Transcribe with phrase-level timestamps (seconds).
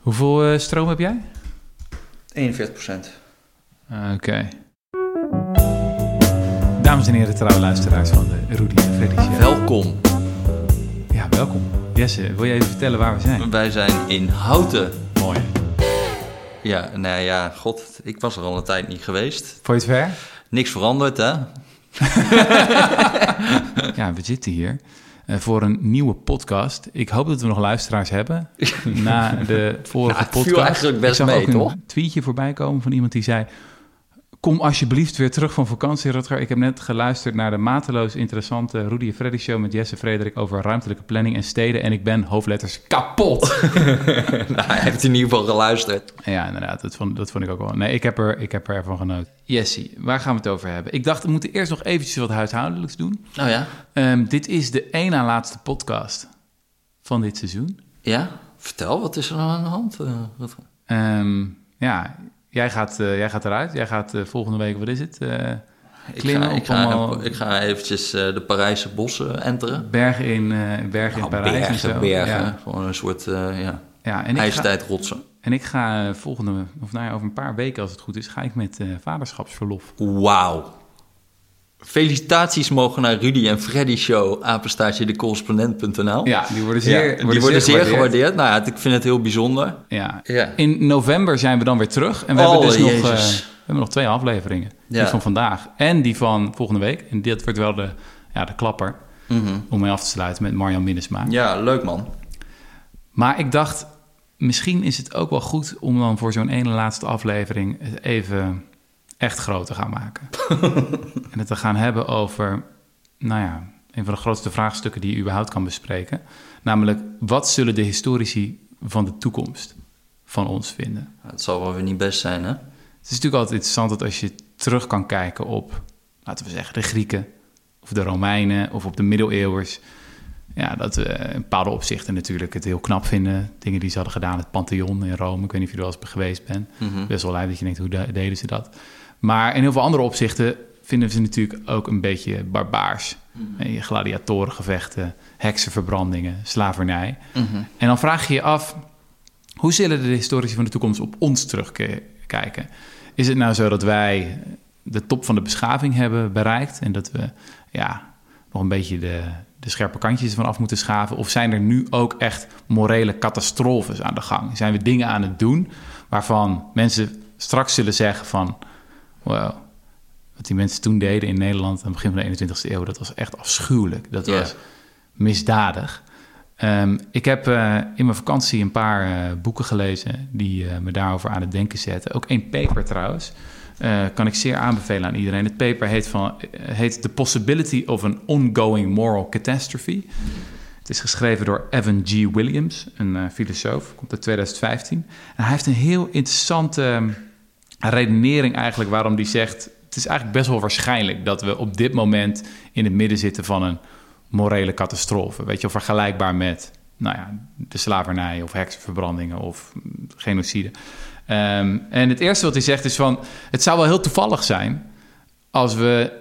[0.00, 1.20] Hoeveel eh, stroom heb jij?
[2.32, 3.10] 41 procent.
[4.14, 4.48] Oké.
[6.82, 9.38] Dames en heren, trouwe luisteraars van de Rudy en Freddy Show.
[9.38, 10.00] Welkom.
[11.12, 11.70] Ja, welkom.
[11.94, 13.50] Jesse, wil je even vertellen waar we zijn?
[13.50, 14.92] Wij zijn in Houten.
[15.20, 15.38] Mooi.
[16.62, 19.58] Ja, nou ja, god, ik was er al een tijd niet geweest.
[19.62, 20.10] Vond je het ver?
[20.48, 21.32] Niks veranderd, hè?
[23.96, 24.76] Ja, we zitten hier eh,
[25.38, 26.88] voor een nieuwe podcast.
[26.92, 28.48] Ik hoop dat we nog luisteraars hebben
[28.84, 30.66] na de vorige Nou, het viel podcast.
[30.66, 31.74] eigenlijk best ik zag mee, ook een toch?
[31.86, 33.46] tweetje voorbij komen van iemand die zei...
[34.40, 36.40] Kom alsjeblieft weer terug van vakantie, Rutger.
[36.40, 40.38] Ik heb net geluisterd naar de mateloos interessante Rudy en Freddy show met Jesse Frederik
[40.38, 41.82] over ruimtelijke planning en steden.
[41.82, 43.40] En ik ben hoofdletters kapot.
[44.56, 46.12] nou, hij heeft in ieder geval geluisterd.
[46.24, 46.80] Ja, inderdaad.
[46.80, 47.70] Dat vond, dat vond ik ook wel.
[47.70, 49.32] Nee, ik heb, er, ik heb er ervan genoten.
[49.44, 50.92] Jessie, waar gaan we het over hebben?
[50.92, 53.26] Ik dacht, we moeten eerst nog eventjes wat huishoudelijks doen.
[53.34, 53.66] Nou ja.
[53.92, 56.28] Ehm, dit is de één na laatste podcast
[57.02, 57.80] van dit seizoen.
[58.00, 59.96] Ja, vertel, wat is er nou aan de hand?
[60.84, 61.46] Ehm,
[61.78, 62.16] ja,
[62.50, 63.72] jij gaat, eh, jij gaat eruit.
[63.72, 65.18] Jij gaat eh, volgende week, wat is het?
[65.18, 65.50] Eh,
[66.12, 69.90] Ik Klimmen ga, ik, ga, allemaal- ik ga eventjes de Parijse bossen enteren.
[69.90, 70.48] bergen in,
[70.90, 71.98] bergen in Nou, Parijs en bergen, zo.
[71.98, 72.40] bergen.
[72.42, 72.56] Ja.
[72.62, 75.22] Gewoon een soort eh ja, Ja, en ik, ga, ijstijd rotsen.
[75.40, 78.26] en ik ga volgende, of nou ja, over een paar weken als het goed is,
[78.26, 79.92] ga ik met vaderschapsverlof.
[79.96, 80.78] Wauw.
[81.80, 86.26] Felicitaties mogen naar Rudy en Freddy Show, apenstaartje decorrespondent.nl.
[86.26, 88.34] Ja, die worden zeer, Ja, die worden zeer gewaardeerd.
[88.34, 89.76] Nou ja, ik vind het heel bijzonder.
[89.88, 90.20] Ja.
[90.24, 90.52] Ja.
[90.56, 92.24] In november zijn we dan weer terug.
[92.24, 94.70] En we Oh, hebben dus nog, eh, we hebben nog twee afleveringen.
[94.88, 95.00] Ja.
[95.00, 97.04] Die van vandaag en die van volgende week.
[97.10, 97.88] En dit wordt wel de,
[98.34, 99.58] ja, de klapper Mhm.
[99.68, 101.24] om mee af te sluiten met Marjan Minnesma.
[101.28, 102.08] Ja, leuk man.
[103.10, 103.86] Maar ik dacht,
[104.36, 108.64] misschien is het ook wel goed om dan voor zo'n ene laatste aflevering even
[109.20, 110.28] echt groot te gaan maken.
[111.32, 112.62] en het te gaan hebben over,
[113.18, 116.20] nou ja, een van de grootste vraagstukken die je überhaupt kan bespreken.
[116.62, 119.74] Namelijk, wat zullen de historici van de toekomst
[120.24, 121.14] van ons vinden?
[121.26, 122.48] Het zal wel weer niet best zijn, hè?
[122.50, 122.58] Het
[123.02, 125.82] is natuurlijk altijd interessant dat als je terug kan kijken op,
[126.22, 127.26] laten we zeggen, de Grieken
[127.80, 129.80] of de Romeinen of op de middeleeuwers.
[130.54, 133.50] Ja, dat we in bepaalde opzichten natuurlijk het heel knap vinden.
[133.58, 135.44] Dingen die ze hadden gedaan, het Pantheon in Rome.
[135.44, 136.68] Ik weet niet of je er wel eens geweest bent.
[136.78, 137.06] Mhm.
[137.06, 138.76] Best wel lijp dat je denkt, hoe de- deden ze dat?
[139.20, 143.16] Maar in heel veel andere opzichten vinden we ze natuurlijk ook een beetje barbaars.
[143.58, 147.18] Eh, Gladiatorengevechten, heksenverbrandingen, slavernij.
[147.34, 147.56] Mhm.
[147.76, 148.76] En dan vraag je je af,
[149.54, 152.68] hoe zullen de historici van de toekomst op ons terugkijken?
[153.14, 154.42] Is het nou zo dat wij
[154.82, 157.30] de top van de beschaving hebben bereikt en dat we
[157.70, 158.12] ja,
[158.52, 159.22] nog een beetje de,
[159.58, 161.16] de scherpe kantjes ervan af moeten schaven?
[161.16, 164.56] Of zijn er nu ook echt morele catastrofes aan de gang?
[164.56, 165.70] Zijn we dingen aan het doen
[166.08, 168.56] waarvan mensen straks zullen zeggen van...
[169.22, 169.52] wow,
[170.36, 172.84] wat die mensen toen deden in Nederland aan het begin van de 21ste eeuw...
[172.84, 174.06] dat was echt afschuwelijk.
[174.10, 174.54] Dat was
[175.12, 176.02] misdadig.
[176.60, 180.90] Ehm, ik heb eh, in mijn vakantie een paar eh, boeken gelezen die eh, me
[180.90, 182.12] daarover aan het denken zetten.
[182.12, 183.32] Ook één paper trouwens.
[184.14, 185.44] kan ik zeer aanbevelen aan iedereen.
[185.44, 190.02] Het paper heet, van, heet The Possibility of an Ongoing Moral Catastrophe.
[190.78, 192.30] Het is geschreven door Evan G.
[192.32, 193.94] Williams, een filosoof.
[193.94, 195.06] Komt uit 2015.
[195.36, 197.10] En hij heeft een heel interessante ehm,
[197.80, 199.70] redenering eigenlijk waarom hij zegt...
[199.84, 202.42] het is eigenlijk best wel waarschijnlijk dat we op dit moment
[202.72, 203.78] in het midden zitten van een
[204.28, 205.44] morele catastrofe.
[205.44, 209.72] Weet je, vergelijkbaar met nou ja, de slavernij of heksenverbrandingen of
[210.16, 210.70] genocide.
[211.26, 213.18] Ehm, en het eerste wat hij zegt is van...
[213.50, 214.90] het zou wel heel toevallig zijn
[215.50, 216.12] als we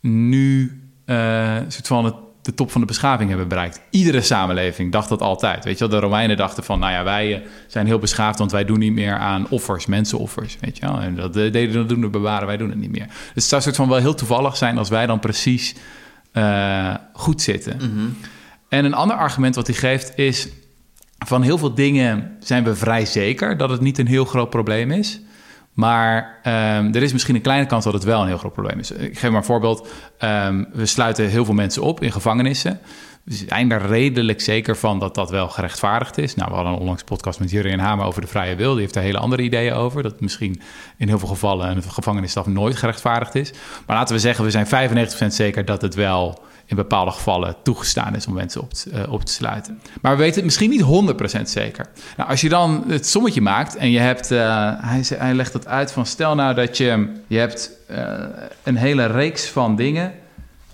[0.00, 2.14] nu een soort van het,
[2.46, 3.80] de top van de beschaving hebben bereikt.
[3.90, 5.64] Iedere samenleving dacht dat altijd.
[5.64, 6.78] Weet je wel, de Romeinen dachten van...
[6.78, 10.56] nou ja, wij eh, zijn heel beschaafd, want wij doen niet meer aan offers, mensenoffers.
[10.60, 12.90] Weet je wel, en dat eh, deden dat doen de bewaren, wij doen het niet
[12.90, 13.06] meer.
[13.06, 15.74] Dus het zou soort van wel heel toevallig zijn als wij dan precies
[16.32, 17.76] eh, goed zitten.
[17.76, 18.06] Mhm.
[18.68, 20.48] En een ander argument wat hij geeft is...
[21.18, 24.90] van heel veel dingen zijn we vrij zeker dat het niet een heel groot probleem
[24.90, 25.20] is.
[25.76, 28.78] Maar ehm, er is misschien een kleine kans dat het wel een heel groot probleem
[28.78, 28.90] is.
[28.90, 29.88] Ik geef maar een voorbeeld.
[30.18, 32.80] Ehm, we sluiten heel veel mensen op in gevangenissen.
[33.24, 36.34] We zijn er redelijk zeker van dat dat wel gerechtvaardigd is.
[36.34, 38.72] Nou, we hadden een onlangs podcast met Jurgen Hamer over de vrije wil.
[38.72, 40.02] Die heeft er hele andere ideeën over.
[40.02, 40.60] Dat misschien
[40.96, 43.52] in heel veel gevallen een gevangenisstraf nooit gerechtvaardigd is.
[43.86, 48.16] Maar laten we zeggen, we zijn 95% zeker dat het wel in bepaalde gevallen toegestaan
[48.16, 49.80] is om mensen op te, eh, op te sluiten.
[50.00, 51.86] Maar we weten het misschien niet 100% zeker.
[52.16, 55.66] Nou, als je dan het sommetje maakt en je hebt, eh, hij, hij legt dat
[55.66, 58.14] uit van stel nou dat je, je hebt eh,
[58.62, 60.12] een hele reeks van dingen,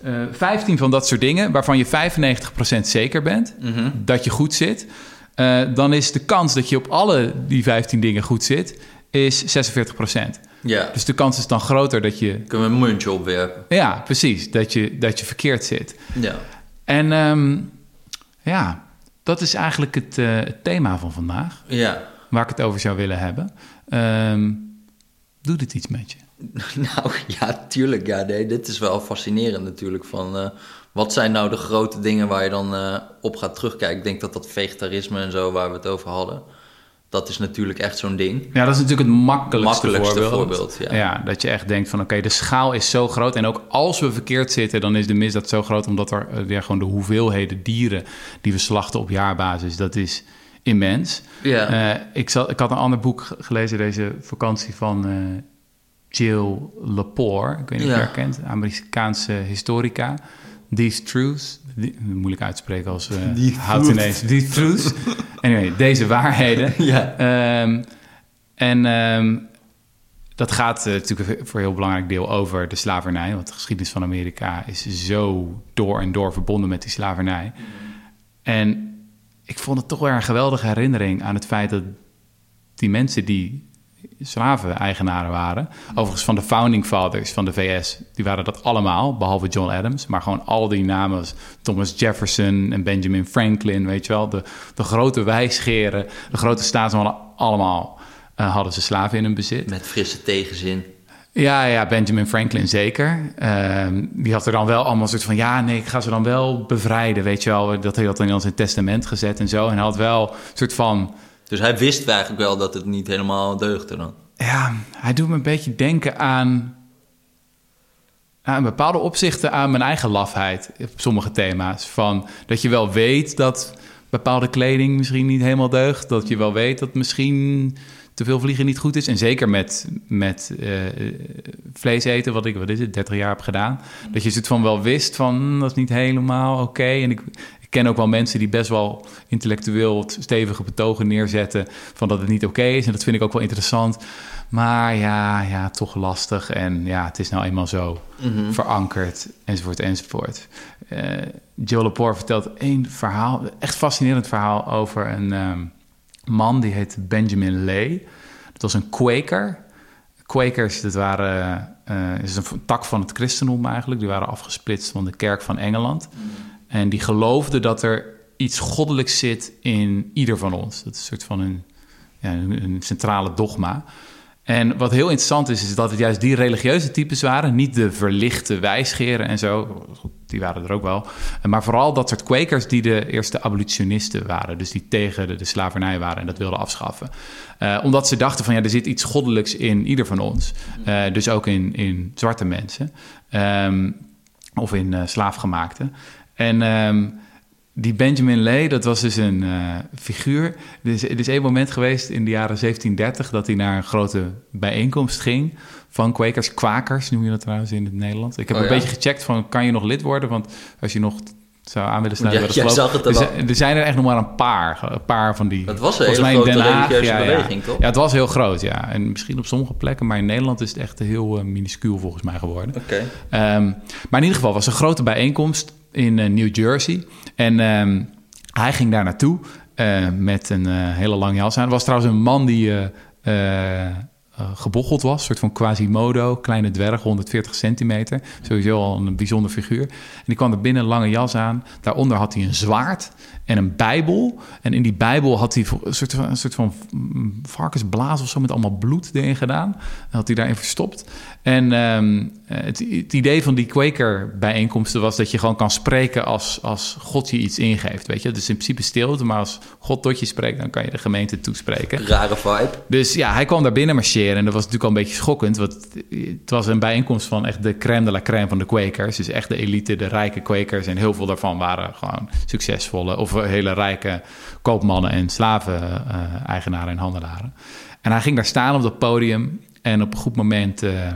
[0.03, 3.91] eh 15 van dat soort dingen, waarvan je 95% zeker bent Mhm.
[3.95, 4.87] dat je goed zit,
[5.75, 8.79] dan is de kans dat je op alle die 15 dingen goed zit,
[9.11, 10.41] is 46%.
[10.63, 13.65] Ja, Dus de kans is dan groter dat je, kunnen we een muntje opwerpen.
[13.77, 15.97] ja, precies, dat je, dat je verkeerd zit.
[16.21, 16.35] Ja.
[16.85, 17.59] En ehm,
[18.43, 18.85] ja,
[19.23, 21.63] dat is eigenlijk het, eh, het thema van vandaag.
[21.67, 22.11] Ja.
[22.31, 23.51] waar ik het over zou willen hebben.
[23.89, 24.51] Ehm,
[25.41, 26.19] doet het iets met je?
[26.95, 28.07] Nou ja, tuurlijk.
[28.07, 30.05] Ja, nee, dit is wel fascinerend natuurlijk.
[30.05, 30.49] Van, eh,
[30.93, 33.97] wat zijn nou de grote dingen waar je dan eh, op gaat terugkijken?
[33.99, 36.43] Ik denk dat dat vegetarisme en zo, waar we het over hadden...
[37.13, 38.49] dat is natuurlijk echt zo'n ding.
[38.53, 40.75] Ja, dat is natuurlijk het makkelijkste, Makkelijkste voorbeeld.
[40.75, 41.23] voorbeeld, ja.
[41.25, 43.37] dat je echt denkt van oké, de schaal is zo groot.
[43.37, 45.87] En ook als we verkeerd zitten, dan is de misdaad zo groot...
[45.87, 48.03] omdat er eh, weer gewoon de hoeveelheden dieren
[48.41, 49.77] die we slachten op jaarbasis...
[49.77, 50.25] dat is
[50.63, 51.23] immens.
[51.43, 51.67] Ja.
[51.95, 55.13] Eh, ik, zal, ik had een ander boek ge- gelezen deze vakantie van eh,
[56.09, 57.53] Jill Lepore.
[57.59, 60.15] Ik weet niet of je haar kent, Amerikaanse historica.
[60.75, 61.61] These Truths.
[61.77, 64.21] Die, moeilijk uitspreken als uh, Die houdt ineens.
[64.21, 64.93] These Truths.
[65.41, 66.73] anyway, deze waarheden.
[66.85, 67.15] Ja.
[67.17, 67.83] Ehm,
[68.55, 69.39] en ehm,
[70.35, 73.35] dat gaat eh, natuurlijk voor een heel belangrijk deel over de slavernij.
[73.35, 77.53] Want de geschiedenis van Amerika is zo door en door verbonden met die slavernij.
[78.43, 78.93] En
[79.45, 81.83] ik vond het toch wel een geweldige herinnering aan het feit dat
[82.75, 83.71] die mensen die
[84.21, 89.47] slaven-eigenaren waren, overigens van de founding fathers van de VS, die waren dat allemaal, behalve
[89.47, 91.25] John Adams, maar gewoon al die namen,
[91.63, 94.43] Thomas Jefferson en Benjamin Franklin, weet je wel, de,
[94.75, 98.01] de grote wijsgeren, de grote staatsmannen, allemaal
[98.35, 99.71] eh, hadden ze slaven in hun bezit.
[99.71, 100.85] Met frisse tegenzin.
[101.35, 103.33] Ja, ja, Benjamin Franklin zeker.
[103.37, 105.37] Ehm, die had er dan wel allemaal een soort van...
[105.37, 107.81] ja, nee, ik ga ze dan wel bevrijden, weet je wel.
[107.81, 109.67] Dat hij had dan in zijn testament gezet en zo.
[109.69, 111.15] En hij had wel een soort van...
[111.53, 114.15] Dus hij wist eigenlijk wel dat het niet helemaal deugde dan.
[114.37, 116.77] Ja, hij doet me een beetje denken aan...
[118.43, 121.87] aan bepaalde opzichten aan mijn eigen lafheid op sommige thema's.
[121.89, 123.75] Van dat je wel weet dat
[124.11, 126.09] bepaalde kleding misschien niet helemaal deugt.
[126.09, 127.77] Dat je wel weet dat misschien
[128.15, 129.07] te veel vliegen niet goed is.
[129.07, 130.71] En zeker met, met eh,
[131.73, 133.81] vlees eten, wat ik, wat is het, 30 jaar heb gedaan.
[134.13, 136.83] Dat je het van wel wist van, hm, dat is niet helemaal oké.
[136.83, 137.23] En ik
[137.73, 141.67] ken ook wel mensen die best wel intellectueel stevige betogen neerzetten...
[141.95, 142.87] van dat het niet oké is.
[142.87, 143.99] En dat vind ik ook wel interessant.
[144.49, 146.51] Maar ja, ja, toch lastig.
[146.51, 148.01] En ja, het is nou eenmaal zo
[148.51, 150.49] verankerd, enzovoort, enzovoort.
[150.93, 150.99] Uh,
[151.55, 155.33] Joe Lepore vertelt één verhaal, echt fascinerend verhaal over een...
[155.33, 155.73] Um,
[156.25, 158.07] man die heet Benjamin Lay.
[158.53, 159.59] Dat was een Quaker.
[160.27, 164.01] Quakers, dat waren, uh, is een tak van het christendom eigenlijk.
[164.01, 166.09] Die waren afgesplitst van de kerk van Engeland.
[166.15, 166.31] Mm.
[166.73, 168.05] En die geloofden dat er
[168.37, 170.83] iets goddelijks zit in ieder van ons.
[170.83, 171.63] Dat is een soort van een,
[172.19, 173.85] ja, een centrale dogma.
[174.43, 177.55] En wat heel interessant is, is dat het juist die religieuze types waren.
[177.55, 179.85] Niet de verlichte wijsgeren en zo.
[180.27, 181.07] Die waren er ook wel.
[181.43, 184.59] Maar vooral dat soort kwekers die de eerste abolitionisten waren.
[184.59, 187.11] Dus die tegen de, de slavernij waren en dat wilden afschaffen.
[187.59, 190.53] Uh, omdat ze dachten van ja, er zit iets goddelijks in ieder van ons.
[190.87, 192.93] Uh, dus ook in, in zwarte mensen.
[193.31, 194.11] Um,
[194.55, 195.95] of in uh, slaafgemaakten.
[196.35, 196.63] En...
[196.63, 197.21] Um,
[197.75, 200.55] die Benjamin Lay, dat was dus een uh, figuur.
[200.83, 203.83] Er is, er is één moment geweest in de jaren 1730 dat hij naar een
[203.83, 205.55] grote bijeenkomst ging
[205.89, 208.37] van kwekers, kwakers noem je dat trouwens in het Nederlands.
[208.37, 208.75] Ik heb oh, een ja.
[208.75, 210.29] beetje gecheckt van, kan je nog lid worden?
[210.29, 211.15] Want als je nog
[211.63, 214.05] zou aan willen sluiten ja, bij de geloof, er, zijn, er zijn er echt nog
[214.05, 215.67] maar een paar, een paar van die.
[215.67, 217.79] Het was een hele grote religieuze ja, beweging, toch?
[217.79, 218.89] Ja, het was heel groot, ja.
[218.89, 222.23] En misschien op sommige plekken, maar in Nederland is het echt heel uh, minuscuul volgens
[222.23, 222.75] mij geworden.
[222.77, 223.07] Oké.
[223.31, 223.57] Okay.
[223.57, 223.65] Um,
[224.11, 227.05] maar in ieder geval was een grote bijeenkomst in uh, New Jersey.
[227.35, 228.09] En um,
[228.53, 229.39] hij ging daar naartoe
[229.77, 231.65] uh, met een uh, hele lange jas aan.
[231.65, 232.91] Er was trouwens een man die
[233.25, 233.87] uh,
[234.55, 238.21] gebocheld was, een soort van Quasimodo, kleine dwerg, 140 centimeter.
[238.43, 239.83] Sowieso al een bijzonder figuur.
[239.83, 241.65] En die kwam er binnen, lange jas aan.
[241.81, 243.13] Daaronder had hij een zwaard
[243.45, 244.41] en een bijbel.
[244.63, 246.73] En in die bijbel had hij een soort van, een soort van
[247.43, 249.73] varkensblaas of zo met allemaal bloed erin gedaan.
[249.73, 251.05] Dat had hij daarin verstopt.
[251.43, 256.59] En um, het, het, idee van die Quaker-bijeenkomsten was dat je gewoon kan spreken als,
[256.63, 258.07] als God je iets ingeeft.
[258.07, 260.91] Weet je, dus in principe stilte, maar als God tot je spreekt, dan kan je
[260.91, 262.07] de gemeente toespreken.
[262.07, 262.71] Rare vibe.
[262.87, 265.57] Dus ja, hij kwam daar binnen marcheren en dat was natuurlijk al een beetje schokkend.
[265.57, 269.17] Want het was een bijeenkomst van echt de crème de la crème van de Quakers.
[269.17, 270.87] Dus echt de elite, de rijke Quakers.
[270.87, 274.23] En heel veel daarvan waren gewoon succesvolle of hele rijke
[274.63, 277.55] koopmannen en slaven-eigenaren en handelaren.
[278.01, 281.13] En hij ging daar staan op dat podium en op een goed moment uh,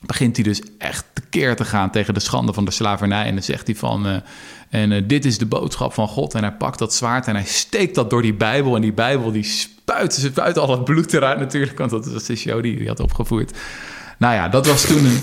[0.00, 3.24] begint hij dus echt tekeer te gaan tegen de schande van de slavernij.
[3.24, 4.16] En dan zegt hij van, uh,
[4.68, 6.34] en uh, dit is de boodschap van God.
[6.34, 8.74] En hij pakt dat zwaard en hij steekt dat door die Bijbel.
[8.74, 12.24] En die Bijbel die spuit, ze spuit al het bloed eruit natuurlijk, want dat was
[12.24, 13.58] de show die hij had opgevoerd.
[14.18, 15.20] Nou ja, dat was toen een,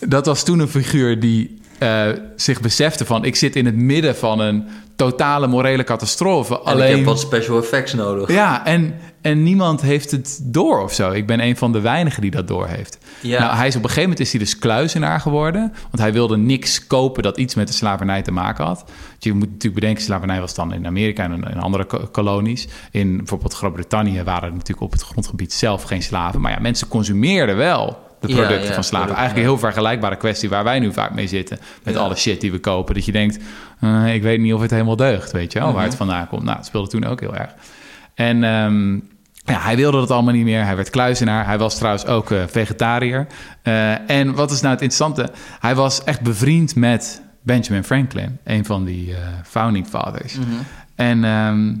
[0.08, 3.24] dat was toen een figuur die uh, zich besefte van...
[3.24, 6.54] ik zit in het midden van een totale morele catastrofe.
[6.54, 8.32] En Alleen, ik heb wat special effects nodig.
[8.32, 11.10] Ja, en, en niemand heeft het door of zo.
[11.10, 12.98] Ik ben een van de weinigen die dat door heeft.
[13.20, 13.40] Ja.
[13.40, 15.72] Nou, hij is op een gegeven moment is hij dus kluizenaar geworden.
[15.82, 18.84] Want hij wilde niks kopen dat iets met de slavernij te maken had.
[19.18, 22.68] Je moet natuurlijk bedenken, slavernij was dan in Amerika en in andere ko- kolonies.
[22.90, 26.40] In bijvoorbeeld Groot-Brittannië waren er natuurlijk op het grondgebied zelf geen slaven.
[26.40, 29.08] Maar ja, mensen consumeerden wel de producten ja, van slaven.
[29.14, 31.58] Eigenlijk een heel vergelijkbare kwestie waar wij nu vaak mee zitten.
[31.82, 32.00] Met Ja.
[32.00, 32.94] alle shit die we kopen.
[32.94, 33.38] Dat je denkt,
[33.80, 35.76] eh, ik weet niet of het helemaal deugt, weet je wel, Mhm.
[35.76, 36.42] waar het vandaan komt.
[36.42, 37.54] Nou, het speelde toen ook heel erg.
[38.14, 38.94] En ehm,
[39.44, 40.64] ja, hij wilde dat allemaal niet meer.
[40.64, 41.46] Hij werd kluizenaar.
[41.46, 43.26] Hij was trouwens ook eh, vegetariër.
[43.62, 45.30] Eh, en wat is nou het interessante?
[45.60, 50.34] Hij was echt bevriend met Benjamin Franklin, een van die eh, founding fathers.
[50.34, 50.46] Mhm.
[50.94, 51.74] En ehm,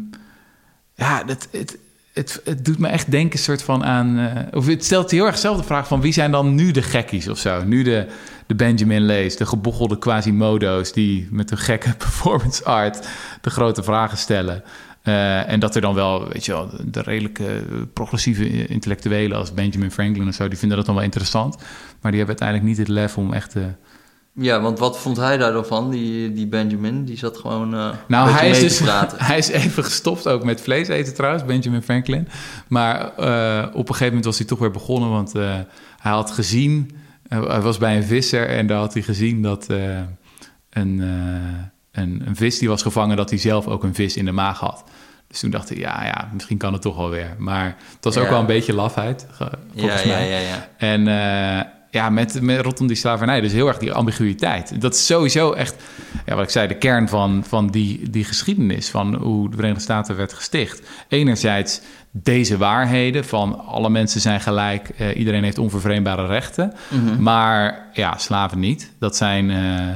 [0.94, 1.78] ja, het, het,
[2.12, 4.30] het, het doet me echt denken soort van aan...
[4.52, 6.00] of het stelt heel erg zelf de vraag van...
[6.00, 7.64] wie zijn dan nu de gekkies of zo?
[7.64, 8.06] Nu de,
[8.46, 10.92] de Benjamin Lees, de gebochelde Quasimodo's...
[10.92, 13.08] die met hun gekke performance art
[13.40, 14.62] de grote vragen stellen.
[15.02, 19.38] Eh, en dat er dan wel, weet je wel, de redelijke progressieve intellectuelen...
[19.38, 21.56] als Benjamin Franklin of zo, die vinden dat dan wel interessant.
[22.00, 23.56] Maar die hebben uiteindelijk niet het lef om echt...
[23.56, 23.62] eh,
[24.34, 27.04] Ja, want wat vond hij daar dan van, die, die Benjamin?
[27.04, 30.60] Die zat gewoon eh Nou, hij is, dus, te hij is even gestopt ook met
[30.60, 32.28] vlees eten trouwens, Benjamin Franklin.
[32.68, 33.06] Maar
[33.66, 35.66] op een gegeven moment was hij toch weer begonnen, want hij
[36.12, 36.90] had gezien...
[37.28, 39.66] hij was bij een visser en daar had hij gezien dat
[40.70, 41.02] een,
[41.92, 43.16] een, een vis die was gevangen...
[43.16, 44.84] dat hij zelf ook een vis in de maag had.
[45.28, 47.34] Dus toen dacht hij, ja, ja, misschien kan het toch wel weer.
[47.38, 48.30] Maar het was ook Ja.
[48.30, 50.28] wel een beetje lafheid, ge- Ja, volgens ja, mij.
[50.30, 50.68] ja, ja.
[50.76, 54.80] En eh, ja, met, met rondom die slavernij, dus heel erg die ambiguïteit.
[54.80, 55.74] Dat is sowieso echt,
[56.26, 59.82] ja, wat ik zei, de kern van, van die, die geschiedenis van hoe de Verenigde
[59.82, 60.82] Staten werd gesticht.
[61.08, 61.80] Enerzijds
[62.10, 66.72] deze waarheden van alle mensen zijn gelijk, eh, iedereen heeft onvervreembare rechten.
[66.88, 67.22] Mhm.
[67.22, 68.92] Maar ja, slaven niet.
[68.98, 69.86] Dat zijn eh,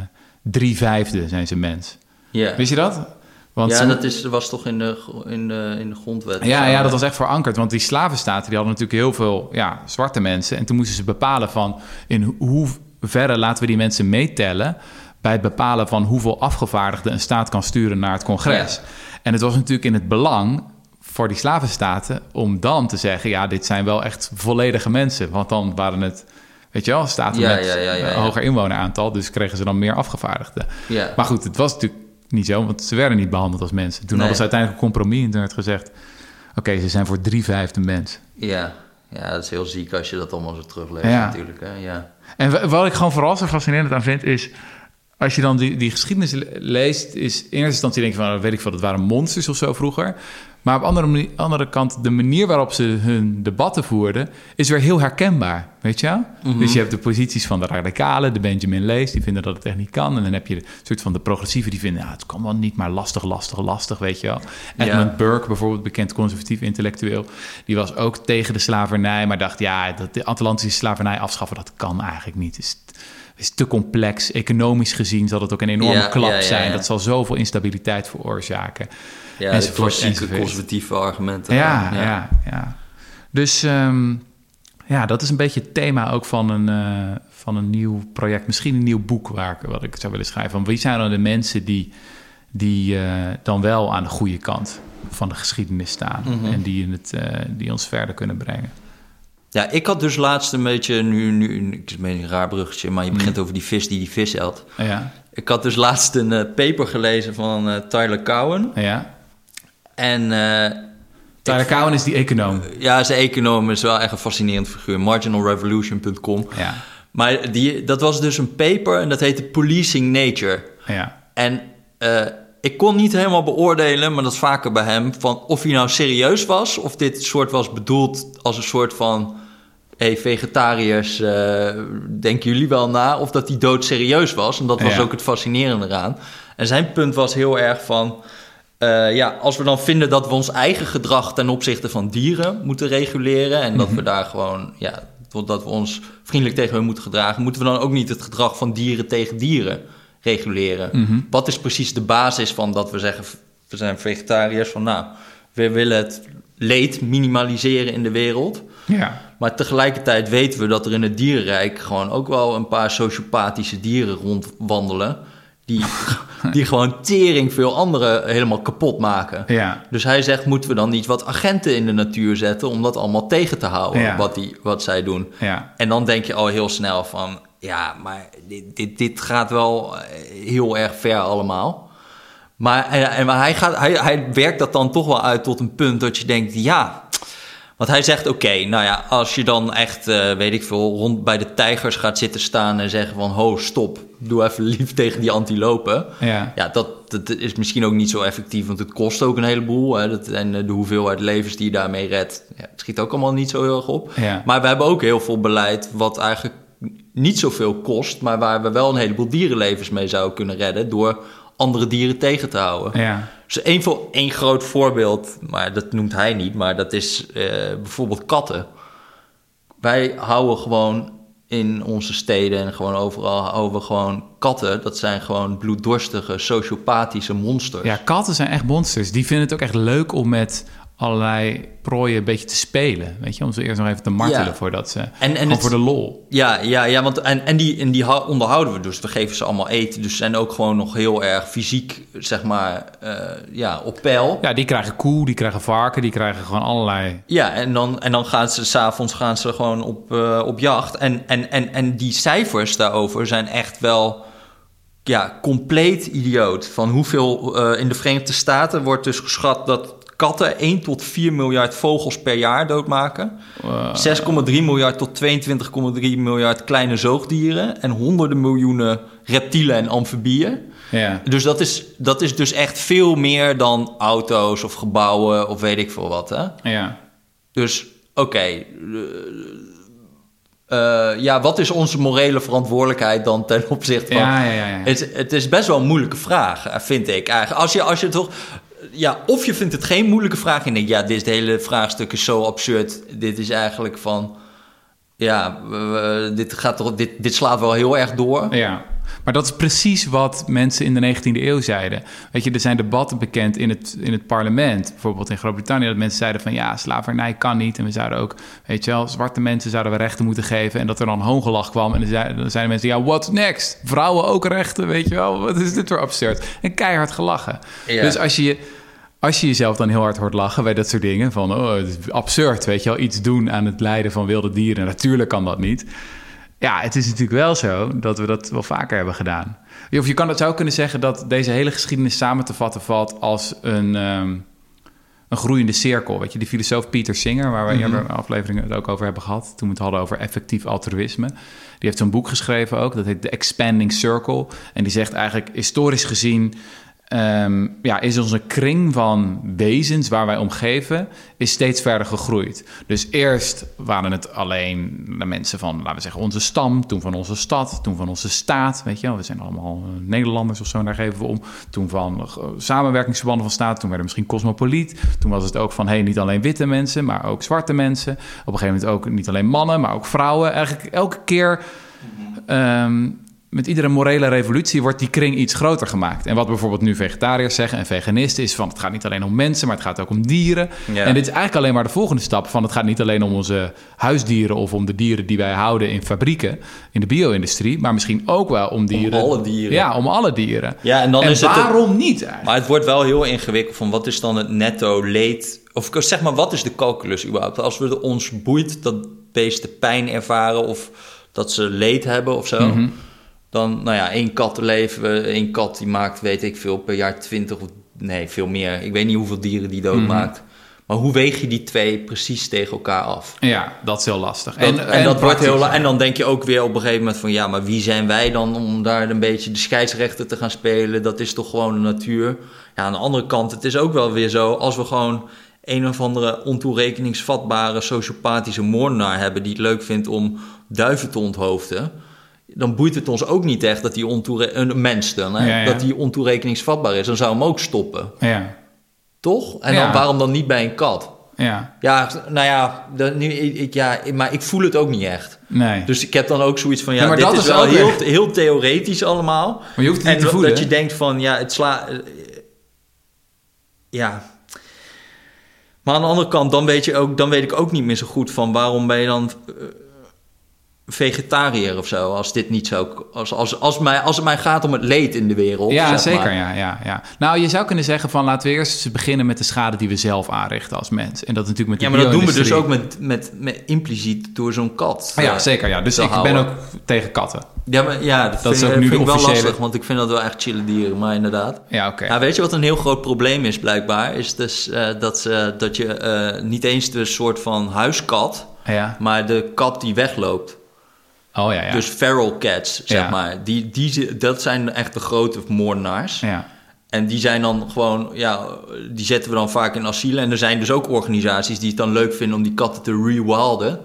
[0.51, 1.99] drie vijfde zijn ze mens.
[2.31, 3.07] Ja, Wist je dat?
[3.53, 6.45] Want ja ze- dat is, was toch in de, in de, in de grondwet?
[6.45, 7.57] ja, ja, dat was echt verankerd.
[7.57, 10.57] Want die slavenstaten die hadden natuurlijk heel veel ja, zwarte mensen.
[10.57, 14.77] En toen moesten ze bepalen van in hoeverre laten we die mensen meetellen...
[15.21, 18.81] bij het bepalen van hoeveel afgevaardigden een staat kan sturen naar het congres.
[19.23, 20.63] En het was natuurlijk in het belang
[21.01, 23.31] voor die slavenstaten om dan te zeggen...
[23.31, 25.31] ja, dit zijn wel echt volledige mensen.
[25.31, 26.25] Want dan waren het,
[26.77, 28.13] weet je wel, staten Ja, met ja, ja, een ja.
[28.15, 29.13] hoger inwoneraantal.
[29.13, 30.67] Dus kregen ze dan meer afgevaardigden.
[30.89, 31.13] Ja.
[31.17, 34.07] Maar goed, het was natuurlijk niet zo, want ze werden niet behandeld als mensen.
[34.07, 34.27] Toen Nee.
[34.27, 35.91] hadden ze uiteindelijk een compromis en toen werd gezegd...
[36.55, 38.19] oké, ze zijn voor drie vijfde mens.
[38.35, 38.73] Ja.
[39.09, 41.61] ja, dat is heel ziek als je dat allemaal zo terugleest natuurlijk.
[41.61, 41.75] Hè?
[41.75, 42.11] Ja.
[42.37, 44.51] En wa- wat ik gewoon vooral zo fascinerend aan vind, is...
[45.19, 48.41] als je dan die, die geschiedenis le- leest, is in eerste instantie denk je van...
[48.41, 50.15] weet ik veel, dat waren monsters of zo vroeger.
[50.67, 54.29] Maar op andere, andere kant, de manier waarop ze hun debatten voerden...
[54.55, 56.21] is weer heel herkenbaar, weet je?
[56.43, 56.59] Mhm.
[56.59, 59.11] Dus je hebt de posities van de radicalen, de Benjamin Lees...
[59.11, 60.17] die vinden dat het echt niet kan.
[60.17, 62.03] En dan heb je de soort van de progressieven die vinden...
[62.03, 64.41] Ja, het kan wel niet, maar lastig, lastig, lastig, weet je wel.
[64.77, 67.25] Edmund Burke, bijvoorbeeld bekend conservatief intellectueel...
[67.65, 69.59] die was ook tegen de slavernij, maar dacht...
[69.59, 72.57] ja, dat de Atlantische slavernij afschaffen, dat kan eigenlijk niet.
[72.57, 72.77] Het is,
[73.37, 74.33] is te complex.
[74.33, 76.73] Economisch gezien zal het ook een enorme Ja, klap ja, ja, zijn.
[76.73, 78.89] Dat zal zoveel instabiliteit veroorzaken.
[79.39, 81.55] Ja, de Enzovoort, klassieke conservatieve argumenten.
[81.55, 82.77] Ja, ja, ja.
[83.31, 84.15] Dus ehm,
[84.87, 88.47] ja, dat is een beetje het thema ook van een, eh, van een nieuw project.
[88.47, 90.51] Misschien een nieuw boek waar ik, wat ik zou willen schrijven.
[90.53, 91.93] Van wie zijn dan de mensen die,
[92.51, 93.13] die eh,
[93.43, 96.23] dan wel aan de goede kant van de geschiedenis staan.
[96.27, 96.53] Mhm.
[96.53, 98.71] En die, in het, eh, die ons verder kunnen brengen.
[99.51, 103.05] Ja, ik had dus laatst een beetje, nu, nu ik is een raar bruggetje, maar
[103.05, 103.17] je Mm.
[103.17, 104.65] begint over die vis die die vis eet.
[104.77, 108.71] Ja, Ik had dus laatst een paper gelezen van eh, Tyler Cowen.
[108.75, 109.15] ja.
[109.97, 110.71] En eh,
[111.43, 112.61] Tyler Cowen is die econoom.
[112.79, 115.01] ja, zijn econoom is wel echt een fascinerend figuur.
[115.01, 116.49] Marginalrevolution.com.
[116.57, 116.75] Ja,
[117.11, 120.63] Maar die, dat was dus een paper en dat heette Policing Nature.
[120.87, 121.61] ja, En
[121.99, 122.21] eh,
[122.61, 125.89] ik kon niet helemaal beoordelen, maar dat is vaker bij hem, van of hij nou
[125.89, 129.37] serieus was, of dit soort was bedoeld als een soort van,
[129.97, 131.69] hey, vegetariërs, eh,
[132.21, 134.61] denken jullie wel na, of dat hij doodserieus was.
[134.61, 135.01] En dat was Ja.
[135.01, 136.19] ook het fascinerende eraan.
[136.57, 138.23] En zijn punt was heel erg van,
[138.79, 142.61] eh, ja, als we dan vinden dat we ons eigen gedrag ten opzichte van dieren
[142.65, 145.03] moeten reguleren en dat we daar gewoon, ja,
[145.45, 148.57] dat we ons vriendelijk tegen hun moeten gedragen, moeten we dan ook niet het gedrag
[148.57, 149.81] van dieren tegen dieren
[150.21, 150.91] reguleren?
[150.93, 151.21] Mhm.
[151.31, 153.25] Wat is precies de basis van dat we zeggen,
[153.69, 155.05] we zijn vegetariërs, van nou,
[155.53, 156.23] we willen het
[156.57, 158.63] leed minimaliseren in de wereld.
[158.87, 159.25] ja.
[159.39, 163.81] Maar tegelijkertijd weten we dat er in het dierenrijk gewoon ook wel een paar sociopathische
[163.81, 165.19] dieren rondwandelen.
[165.67, 165.85] Die,
[166.53, 169.45] die gewoon tering veel anderen helemaal kapot maken.
[169.47, 169.83] ja.
[169.91, 172.97] Dus hij zegt, moeten we dan niet wat agenten in de natuur zetten om dat
[172.97, 174.17] allemaal tegen te houden, Ja.
[174.17, 175.33] wat, die, wat zij doen.
[175.39, 175.73] ja.
[175.77, 179.97] En dan denk je al heel snel van, ja, maar dit, dit, dit gaat wel
[179.97, 180.03] eh,
[180.49, 181.85] heel erg ver allemaal.
[182.57, 185.61] Maar, en, en, maar hij, gaat, hij, hij werkt dat dan toch wel uit tot
[185.61, 187.06] een punt dat je denkt, ja,
[187.77, 191.25] Want hij zegt, oké, nou ja, als je dan echt, eh, weet ik veel, rond
[191.25, 195.21] bij de tijgers gaat zitten staan en zeggen van, ho, stop, doe even lief tegen
[195.21, 196.07] die antilopen.
[196.21, 196.53] Ja.
[196.55, 199.97] Ja, dat, dat is misschien ook niet zo effectief, want het kost ook een heleboel.
[199.97, 203.11] Hè, dat, en eh, de hoeveelheid levens die je daarmee redt, ja, het schiet ook
[203.11, 204.13] allemaal niet zo heel erg op.
[204.17, 204.43] Ja.
[204.45, 206.55] Maar we hebben ook heel veel beleid wat eigenlijk
[207.13, 211.25] niet zoveel kost, maar waar we wel een heleboel dierenlevens mee zouden kunnen redden door
[211.57, 213.01] andere dieren tegen te houden.
[213.01, 213.29] Ja.
[213.47, 217.43] Dus één, voor, één groot voorbeeld, maar dat noemt hij niet, maar dat is eh,
[217.83, 218.67] bijvoorbeeld katten.
[219.81, 221.13] Wij houden gewoon
[221.47, 224.83] in onze steden en gewoon overal houden we gewoon katten.
[224.83, 227.85] Dat zijn gewoon bloeddorstige, sociopathische monsters.
[227.85, 229.13] ja, katten zijn echt monsters.
[229.13, 233.17] Die vinden het ook echt leuk om met allerlei prooien een beetje te spelen.
[233.21, 234.55] Weet je, om ze eerst nog even te martelen Ja.
[234.55, 234.99] voordat ze...
[235.01, 236.27] En- en gewoon het- voor de lol.
[236.29, 239.01] Ja, ja, ja want en, en, die, en die hou- onderhouden we dus.
[239.01, 240.03] We geven ze allemaal eten.
[240.03, 243.15] Dus ze zijn ook gewoon nog heel erg fysiek, zeg maar, eh,
[243.53, 244.39] ja, op peil.
[244.43, 247.23] Ja, die krijgen koe, die krijgen varken, die krijgen gewoon allerlei...
[247.27, 250.97] Ja, en dan, en dan gaan ze s'avonds gaan ze gewoon op, eh, op jacht.
[250.97, 254.25] En, en, en, en die cijfers daarover zijn echt wel
[255.03, 256.67] ja, compleet idioot.
[256.69, 261.33] Van hoeveel eh, in de Verenigde Staten wordt dus geschat dat katten 1 tot 4
[261.33, 263.39] miljard vogels per jaar doodmaken.
[263.63, 267.83] eh, 6,3 miljard tot 22,3 miljard kleine zoogdieren.
[267.83, 270.73] En honderden miljoenen reptielen en amfibieën.
[270.91, 271.23] ja.
[271.25, 275.79] Dus dat is, dat is dus echt veel meer dan auto's of gebouwen of weet
[275.79, 276.29] ik veel wat.
[276.29, 276.71] Hè?
[276.71, 276.99] ja.
[277.53, 278.65] Dus oké, eh,
[280.67, 284.23] eh, ja, wat is onze morele verantwoordelijkheid dan ten opzichte van...
[284.23, 284.85] Ja, ja, ja, ja.
[284.85, 287.61] Het, het is best wel een moeilijke vraag, eh, vind ik eigenlijk.
[287.61, 288.29] Als je, als je toch...
[288.91, 290.89] Ja, of je vindt het geen moeilijke vraag en denkt...
[290.89, 293.03] ja, dit hele vraagstuk is zo absurd.
[293.11, 294.37] Dit is eigenlijk van...
[295.17, 295.61] Ja,
[296.35, 298.55] dit, gaat toch, dit, dit slaat wel heel erg door.
[298.55, 298.85] Ja,
[299.27, 302.03] maar dat is precies wat mensen in de 19e eeuw zeiden.
[302.33, 305.97] Weet je, er zijn debatten bekend in het, in het parlement, bijvoorbeeld in Groot-Brittannië, dat
[305.97, 307.79] mensen zeiden van ja, slavernij kan niet.
[307.79, 308.35] En we zouden ook,
[308.67, 310.81] weet je wel, zwarte mensen zouden we rechten moeten geven.
[310.81, 311.95] En dat er dan hoongelach kwam.
[311.95, 313.81] En dan zeiden, dan zeiden mensen, ja, what's next?
[313.85, 315.41] Vrouwen ook rechten, weet je wel?
[315.41, 316.45] Wat is dit voor absurd?
[316.63, 317.59] En keihard gelachen.
[317.87, 318.03] Ja.
[318.03, 318.59] Dus als je
[319.19, 321.89] als je jezelf dan heel hard hoort lachen bij dat soort dingen, van oh, het
[321.89, 325.45] is absurd, weet je wel, iets doen aan het lijden van wilde dieren, natuurlijk kan
[325.45, 325.85] dat niet.
[326.59, 329.59] Ja, het is natuurlijk wel zo dat we dat wel vaker hebben gedaan.
[329.91, 333.21] Of je kan het zou kunnen zeggen dat deze hele geschiedenis samen te vatten valt
[333.21, 334.29] als een, ehm,
[335.29, 336.21] een groeiende cirkel.
[336.21, 337.83] Weet je, die filosoof Peter Singer, waar we Mhm.
[337.83, 341.27] eerder afleveringen het ook over hebben gehad, toen we het hadden over effectief altruïsme.
[341.27, 341.37] Die
[341.79, 344.47] heeft zo'n boek geschreven ook, dat heet The Expanding Circle.
[344.75, 346.55] En die zegt eigenlijk, historisch gezien,
[347.09, 352.69] ehm, ja, is onze kring van wezens waar wij omgeven, is steeds verder gegroeid.
[352.87, 357.15] Dus eerst waren het alleen de mensen van, laten we zeggen, onze stam, toen van
[357.15, 359.17] onze stad, toen van onze staat, weet je wel.
[359.17, 361.43] We zijn allemaal eh, Nederlanders of zo, daar geven we om.
[361.71, 365.01] Toen van eh, samenwerkingsverbanden van staat, toen werden we misschien cosmopoliet.
[365.19, 368.13] Toen was het ook van, hey, niet alleen witte mensen, maar ook zwarte mensen.
[368.13, 370.53] Op een gegeven moment ook niet alleen mannen, maar ook vrouwen.
[370.53, 371.65] Eigenlijk elke keer...
[372.47, 373.09] ehm,
[373.49, 376.27] met iedere morele revolutie wordt die kring iets groter gemaakt.
[376.27, 379.35] En wat bijvoorbeeld nu vegetariërs zeggen en veganisten is van het gaat niet alleen om
[379.35, 380.71] mensen, maar het gaat ook om dieren.
[380.93, 381.05] Ja.
[381.05, 383.35] En dit is eigenlijk alleen maar de volgende stap van het gaat niet alleen om
[383.35, 387.95] onze huisdieren of om de dieren die wij houden in fabrieken, in de bio-industrie, maar
[387.95, 389.21] misschien ook wel om dieren.
[389.21, 389.73] alle dieren.
[389.73, 390.77] Ja, om alle dieren.
[390.81, 391.55] Ja, en dan en is het...
[391.55, 392.45] waarom niet eigenlijk?
[392.45, 395.65] Maar het wordt wel heel ingewikkeld van wat is dan het netto leed...
[395.73, 397.59] Of zeg maar, wat is de calculus überhaupt?
[397.59, 400.91] Als we ons boeit dat beesten pijn ervaren of
[401.33, 402.67] dat ze leed hebben of zo...
[402.67, 402.89] Mhm.
[403.57, 407.21] Dan, nou ja, één kat leven, één kat die maakt, weet ik veel, per jaar
[407.21, 407.69] 20 of...
[407.99, 408.83] Nee, veel meer.
[408.83, 410.43] Ik weet niet hoeveel dieren die doodmaakt.
[410.87, 413.37] Maar hoe weeg je die twee precies tegen elkaar af?
[413.41, 414.55] Ja, dat is heel lastig.
[414.57, 417.17] Dat- en, dat wordt heel, en dan denk je ook weer op een gegeven moment
[417.17, 420.51] van ja, maar wie zijn wij dan om daar een beetje de scheidsrechter te gaan
[420.51, 421.03] spelen?
[421.03, 422.37] Dat is toch gewoon de natuur.
[422.77, 425.29] Ja, aan de andere kant, het is ook wel weer zo als we gewoon
[425.65, 430.39] een of andere ontoerekeningsvatbare sociopathische moordenaar hebben die het leuk vindt om
[430.69, 431.93] duiven te onthoofden.
[432.47, 435.59] Dan boeit het ons ook niet echt dat die ontoere een mens dan, hè, Ja,
[435.59, 435.65] ja.
[435.65, 437.07] dat die ontoerekeningsvatbaar is.
[437.07, 438.57] Dan zou hem ook stoppen, Ja,
[439.21, 439.61] toch?
[439.61, 441.11] En dan, waarom dan niet bij een kat?
[441.37, 445.39] ja, Ja, nou ja, dat, nu, ik, ja, maar ik voel het ook niet echt.
[445.49, 445.85] nee.
[445.85, 447.65] Dus ik heb dan ook zoiets van, ja, Ja, maar dit dat is, is wel
[447.65, 449.63] heel, echt- heel theoretisch allemaal.
[449.77, 450.51] Maar je hoeft het en niet te dat- voelen.
[450.51, 451.89] dat je denkt van, ja, het sla...
[451.89, 451.97] eh,
[453.91, 454.35] Ja.
[455.83, 457.97] Maar aan de andere kant, dan weet, je ook, dan weet ik ook niet meer
[457.97, 459.31] zo goed van waarom ben je dan...
[460.87, 462.15] vegetariër of zo.
[462.15, 463.07] Als dit niet zo.
[463.13, 465.73] Als, als, als, mij, als het mij gaat om het leed in de wereld.
[465.73, 466.21] Ja, zeg zeker.
[466.21, 466.35] maar.
[466.35, 467.03] Ja, ja, ja.
[467.19, 469.97] Nou, je zou kunnen zeggen van laten we eerst beginnen met de schade die we
[469.97, 471.25] zelf aanrichten als mens.
[471.25, 473.31] En dat is natuurlijk met de Ja, maar dat doen we dus ook met, met,
[473.35, 475.13] met impliciet door zo'n kat.
[475.17, 475.69] Ja, eh, zeker.
[475.69, 475.81] Ja.
[475.81, 476.49] Dus ik ben ook
[476.85, 477.41] tegen katten.
[477.71, 479.99] Ja, maar, ja dat, is vind, ook nu vind ik wel lastig, want ik vind
[479.99, 481.61] dat wel echt chille dieren, maar inderdaad.
[481.69, 482.05] Ja, oké.
[482.05, 484.15] Ja, weet je wat een heel groot probleem is blijkbaar?
[484.15, 488.97] Is dus eh, dat, ze, dat je eh, niet eens de soort van huiskat, Ja.
[488.99, 490.57] maar de kat die wegloopt.
[491.37, 491.73] Oh ja, ja.
[491.73, 493.09] Dus feral cats, zeg Ja.
[493.11, 493.45] maar.
[493.45, 496.21] Die, die, dat zijn echt de grote moordenaars.
[496.21, 496.47] ja.
[496.87, 498.47] En die zijn dan gewoon, ja,
[498.91, 500.25] die zetten we dan vaak in asielen.
[500.25, 503.03] En er zijn dus ook organisaties die het dan leuk vinden om die katten te
[503.05, 503.81] rewilden.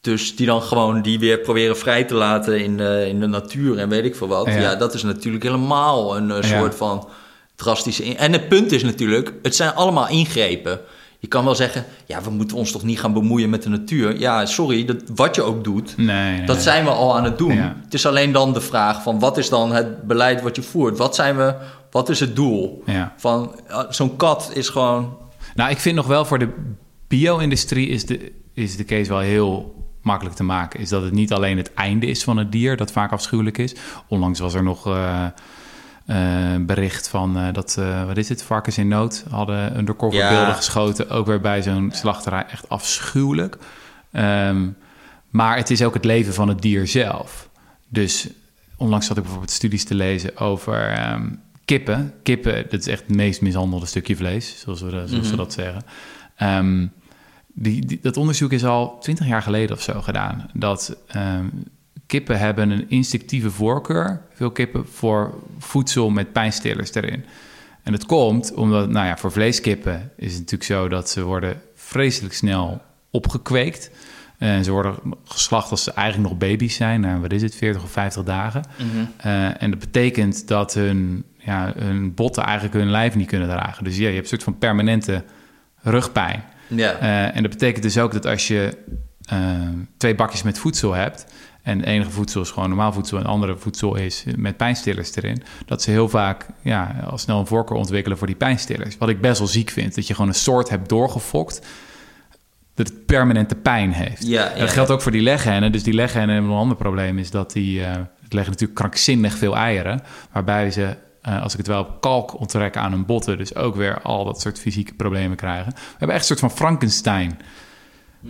[0.00, 3.78] Dus die dan gewoon die weer proberen vrij te laten in de, in de natuur
[3.78, 4.46] en weet ik veel wat.
[4.46, 4.52] Ja.
[4.56, 6.58] Ja, dat is natuurlijk helemaal een eh, Ja.
[6.58, 7.08] soort van
[7.56, 8.16] drastische...
[8.16, 10.80] En het punt is natuurlijk, het zijn allemaal ingrepen.
[11.20, 14.18] Je kan wel zeggen, ja, we moeten ons toch niet gaan bemoeien met de natuur.
[14.18, 16.64] Ja, sorry, dat, wat je ook doet, Nee, nee, dat nee.
[16.64, 17.54] zijn we al aan het doen.
[17.54, 17.76] Ja.
[17.84, 20.98] Het is alleen dan de vraag van wat is dan het beleid wat je voert?
[20.98, 21.54] Wat zijn we,
[21.90, 22.82] wat is het doel?
[22.86, 23.14] Ja.
[23.16, 25.16] Van eh, zo'n kat is gewoon.
[25.54, 26.48] Nou, ik vind nog wel voor de
[27.08, 30.80] bio-industrie is de, is de case wel heel makkelijk te maken.
[30.80, 33.74] Is dat het niet alleen het einde is van het dier, dat vaak afschuwelijk is.
[34.08, 35.26] Onlangs was er nog eh,
[36.60, 40.28] bericht van eh, dat, eh, wat is het, varkens in nood hadden undercover Ja.
[40.28, 41.10] beelden geschoten.
[41.10, 43.58] Ook weer bij zo'n slachterij, echt afschuwelijk.
[44.12, 44.68] Ehm,
[45.30, 47.48] maar het is ook het leven van het dier zelf.
[47.88, 48.28] Dus
[48.76, 51.28] onlangs zat ik bijvoorbeeld studies te lezen over ehm,
[51.64, 52.14] kippen.
[52.22, 55.36] Kippen, dat is echt het meest mishandelde stukje vlees, zoals we, zoals we Mhm.
[55.36, 55.82] dat zeggen.
[56.36, 56.86] Ehm,
[57.46, 60.50] die, die- dat onderzoek is al twintig jaar geleden of zo gedaan.
[60.54, 60.96] Dat
[62.08, 67.24] kippen hebben een instinctieve voorkeur, veel kippen, voor voedsel met pijnstillers erin.
[67.82, 71.60] En dat komt omdat, nou ja, voor vleeskippen is het natuurlijk zo dat ze worden
[71.74, 73.90] vreselijk snel opgekweekt.
[74.38, 74.94] En ze worden
[75.24, 78.62] geslacht als ze eigenlijk nog baby's zijn, nou, wat is het, 40 of 50 dagen.
[79.16, 83.84] Eh, en dat betekent dat hun, ja, hun botten eigenlijk hun lijf niet kunnen dragen.
[83.84, 85.24] Dus ja, je hebt een soort van permanente
[85.82, 86.44] rugpijn.
[86.66, 86.92] Ja.
[86.92, 88.76] Eh, en dat betekent dus ook dat als je
[89.28, 89.38] eh,
[89.96, 91.26] twee bakjes met voedsel hebt...
[91.68, 93.18] en enige voedsel is gewoon normaal voedsel...
[93.18, 95.42] en andere voedsel is met pijnstillers erin...
[95.66, 98.98] dat ze heel vaak ja, al snel een voorkeur ontwikkelen voor die pijnstillers.
[98.98, 99.94] Wat ik best wel ziek vind.
[99.94, 101.66] Dat je gewoon een soort hebt doorgefokt...
[102.74, 104.26] dat het permanente pijn heeft.
[104.26, 105.72] Ja, En dat geldt ook voor die leghennen.
[105.72, 107.18] Dus die leghennen hebben een ander probleem...
[107.18, 107.90] is dat die eh,
[108.28, 110.02] leggen natuurlijk krankzinnig veel eieren...
[110.32, 110.96] waarbij ze...
[111.22, 114.24] eh, als ik het wel op kalk onttrekken aan hun botten, dus ook weer al
[114.24, 115.72] dat soort fysieke problemen krijgen.
[115.72, 117.38] We hebben echt een soort van Frankenstein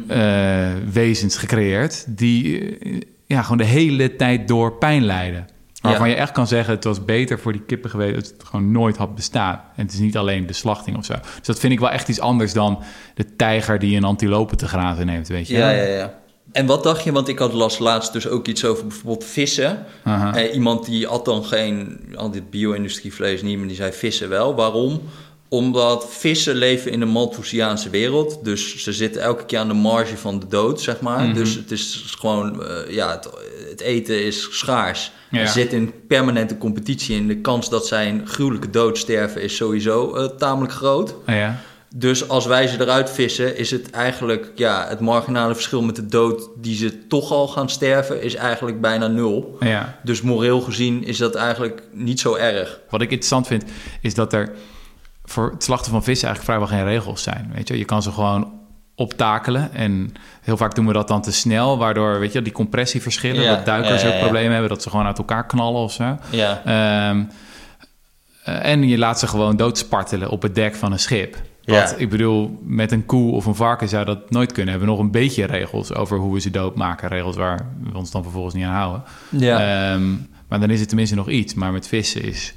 [0.09, 2.79] eh, wezens gecreëerd die
[3.29, 5.47] ja, gewoon de hele tijd door pijn lijden.
[5.81, 6.15] Waarvan Ja.
[6.15, 8.97] je echt kan zeggen, het was beter voor die kippen geweest als het gewoon nooit
[8.97, 9.61] had bestaan.
[9.77, 11.13] En het is niet alleen de slachting of zo.
[11.37, 12.83] Dus dat vind ik wel echt iets anders dan
[13.15, 15.57] de tijger die een antilope te grazen neemt, weet je.
[15.57, 16.19] Ja, ja, ja.
[16.53, 19.85] En wat dacht je, want ik had las laatst dus ook iets over bijvoorbeeld vissen.
[20.05, 20.35] Aha.
[20.35, 24.55] Eh, iemand die at dan geen, al dit bio-industrievlees niet, maar die zei vissen wel.
[24.55, 25.01] Waarom?
[25.49, 28.39] Omdat vissen leven in een Malthusiaanse wereld.
[28.43, 31.25] Dus ze zitten elke keer aan de marge van de dood, zeg maar.
[31.25, 31.35] Mhm.
[31.35, 33.29] Dus het is gewoon, eh, ja, het,
[33.71, 35.13] het eten is schaars.
[35.31, 35.47] Ja.
[35.47, 39.57] Ze zitten in permanente competitie en de kans dat zij een gruwelijke dood sterven is
[39.57, 41.15] sowieso eh, tamelijk groot.
[41.27, 41.61] Ah, ja.
[41.95, 46.07] Dus als wij ze eruit vissen, is het eigenlijk ja, het marginale verschil met de
[46.07, 49.57] dood die ze toch al gaan sterven, is eigenlijk bijna nul.
[49.61, 49.99] ja.
[50.03, 52.81] Dus moreel gezien is dat eigenlijk niet zo erg.
[52.91, 53.65] Wat ik interessant vind,
[54.01, 54.53] is dat er
[55.29, 57.51] voor het slachten van vissen eigenlijk vrijwel geen regels zijn.
[57.55, 58.53] Weet je, je kan ze gewoon
[58.95, 59.75] optakelen.
[59.75, 60.13] En
[60.43, 63.65] heel vaak doen we dat dan te snel, waardoor weet je, die compressieverschillen, Ja, dat
[63.65, 66.17] duikers ja, ja, ook problemen hebben, dat ze gewoon uit elkaar knallen of zo.
[66.31, 67.23] Ja, Ehm,
[68.45, 71.37] eh, en je laat ze gewoon doodspartelen op het dek van een schip.
[71.61, 71.81] Ja.
[71.81, 74.75] Wat, ik bedoel, met een koe of een varken zou dat nooit kunnen.
[74.75, 77.09] We hebben nog een beetje regels over hoe we ze doodmaken.
[77.09, 79.03] Regels waar we ons dan vervolgens niet aan houden.
[79.31, 79.93] ja.
[79.93, 80.11] Ehm,
[80.49, 81.55] maar dan is het tenminste nog iets.
[81.55, 82.55] Maar met vissen is...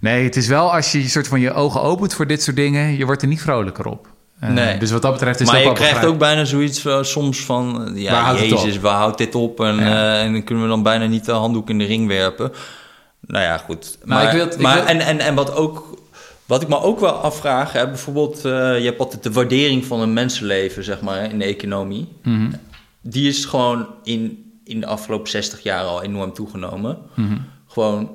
[0.00, 2.96] Nee, het is wel als je soort van je ogen opent voor dit soort dingen...
[2.96, 4.08] je wordt er niet vrolijker op.
[4.40, 4.78] Nee.
[4.78, 7.02] Dus wat dat betreft is maar het je ook wel krijgt ook bijna zoiets eh,
[7.02, 7.88] soms van...
[7.94, 9.60] eh, Ja, Waar houdt het jezus, waar houdt dit op?
[9.60, 10.20] En, Ja.
[10.20, 12.52] en dan kunnen we dan bijna niet de handdoek in de ring werpen.
[13.26, 13.98] Nou ja, goed.
[14.04, 15.98] Maar, ik wil- ik maar wil- En, en, en wat ook...
[16.46, 20.12] Wat ik me ook wel afvraag, hè, bijvoorbeeld, je hebt altijd de waardering van een
[20.12, 22.08] mensenleven, zeg maar, in de economie.
[22.22, 22.50] Mhm,
[23.02, 26.98] Die is gewoon in, in de afgelopen 60 jaar al enorm toegenomen.
[27.14, 27.36] mhm.
[27.68, 28.10] Gewoon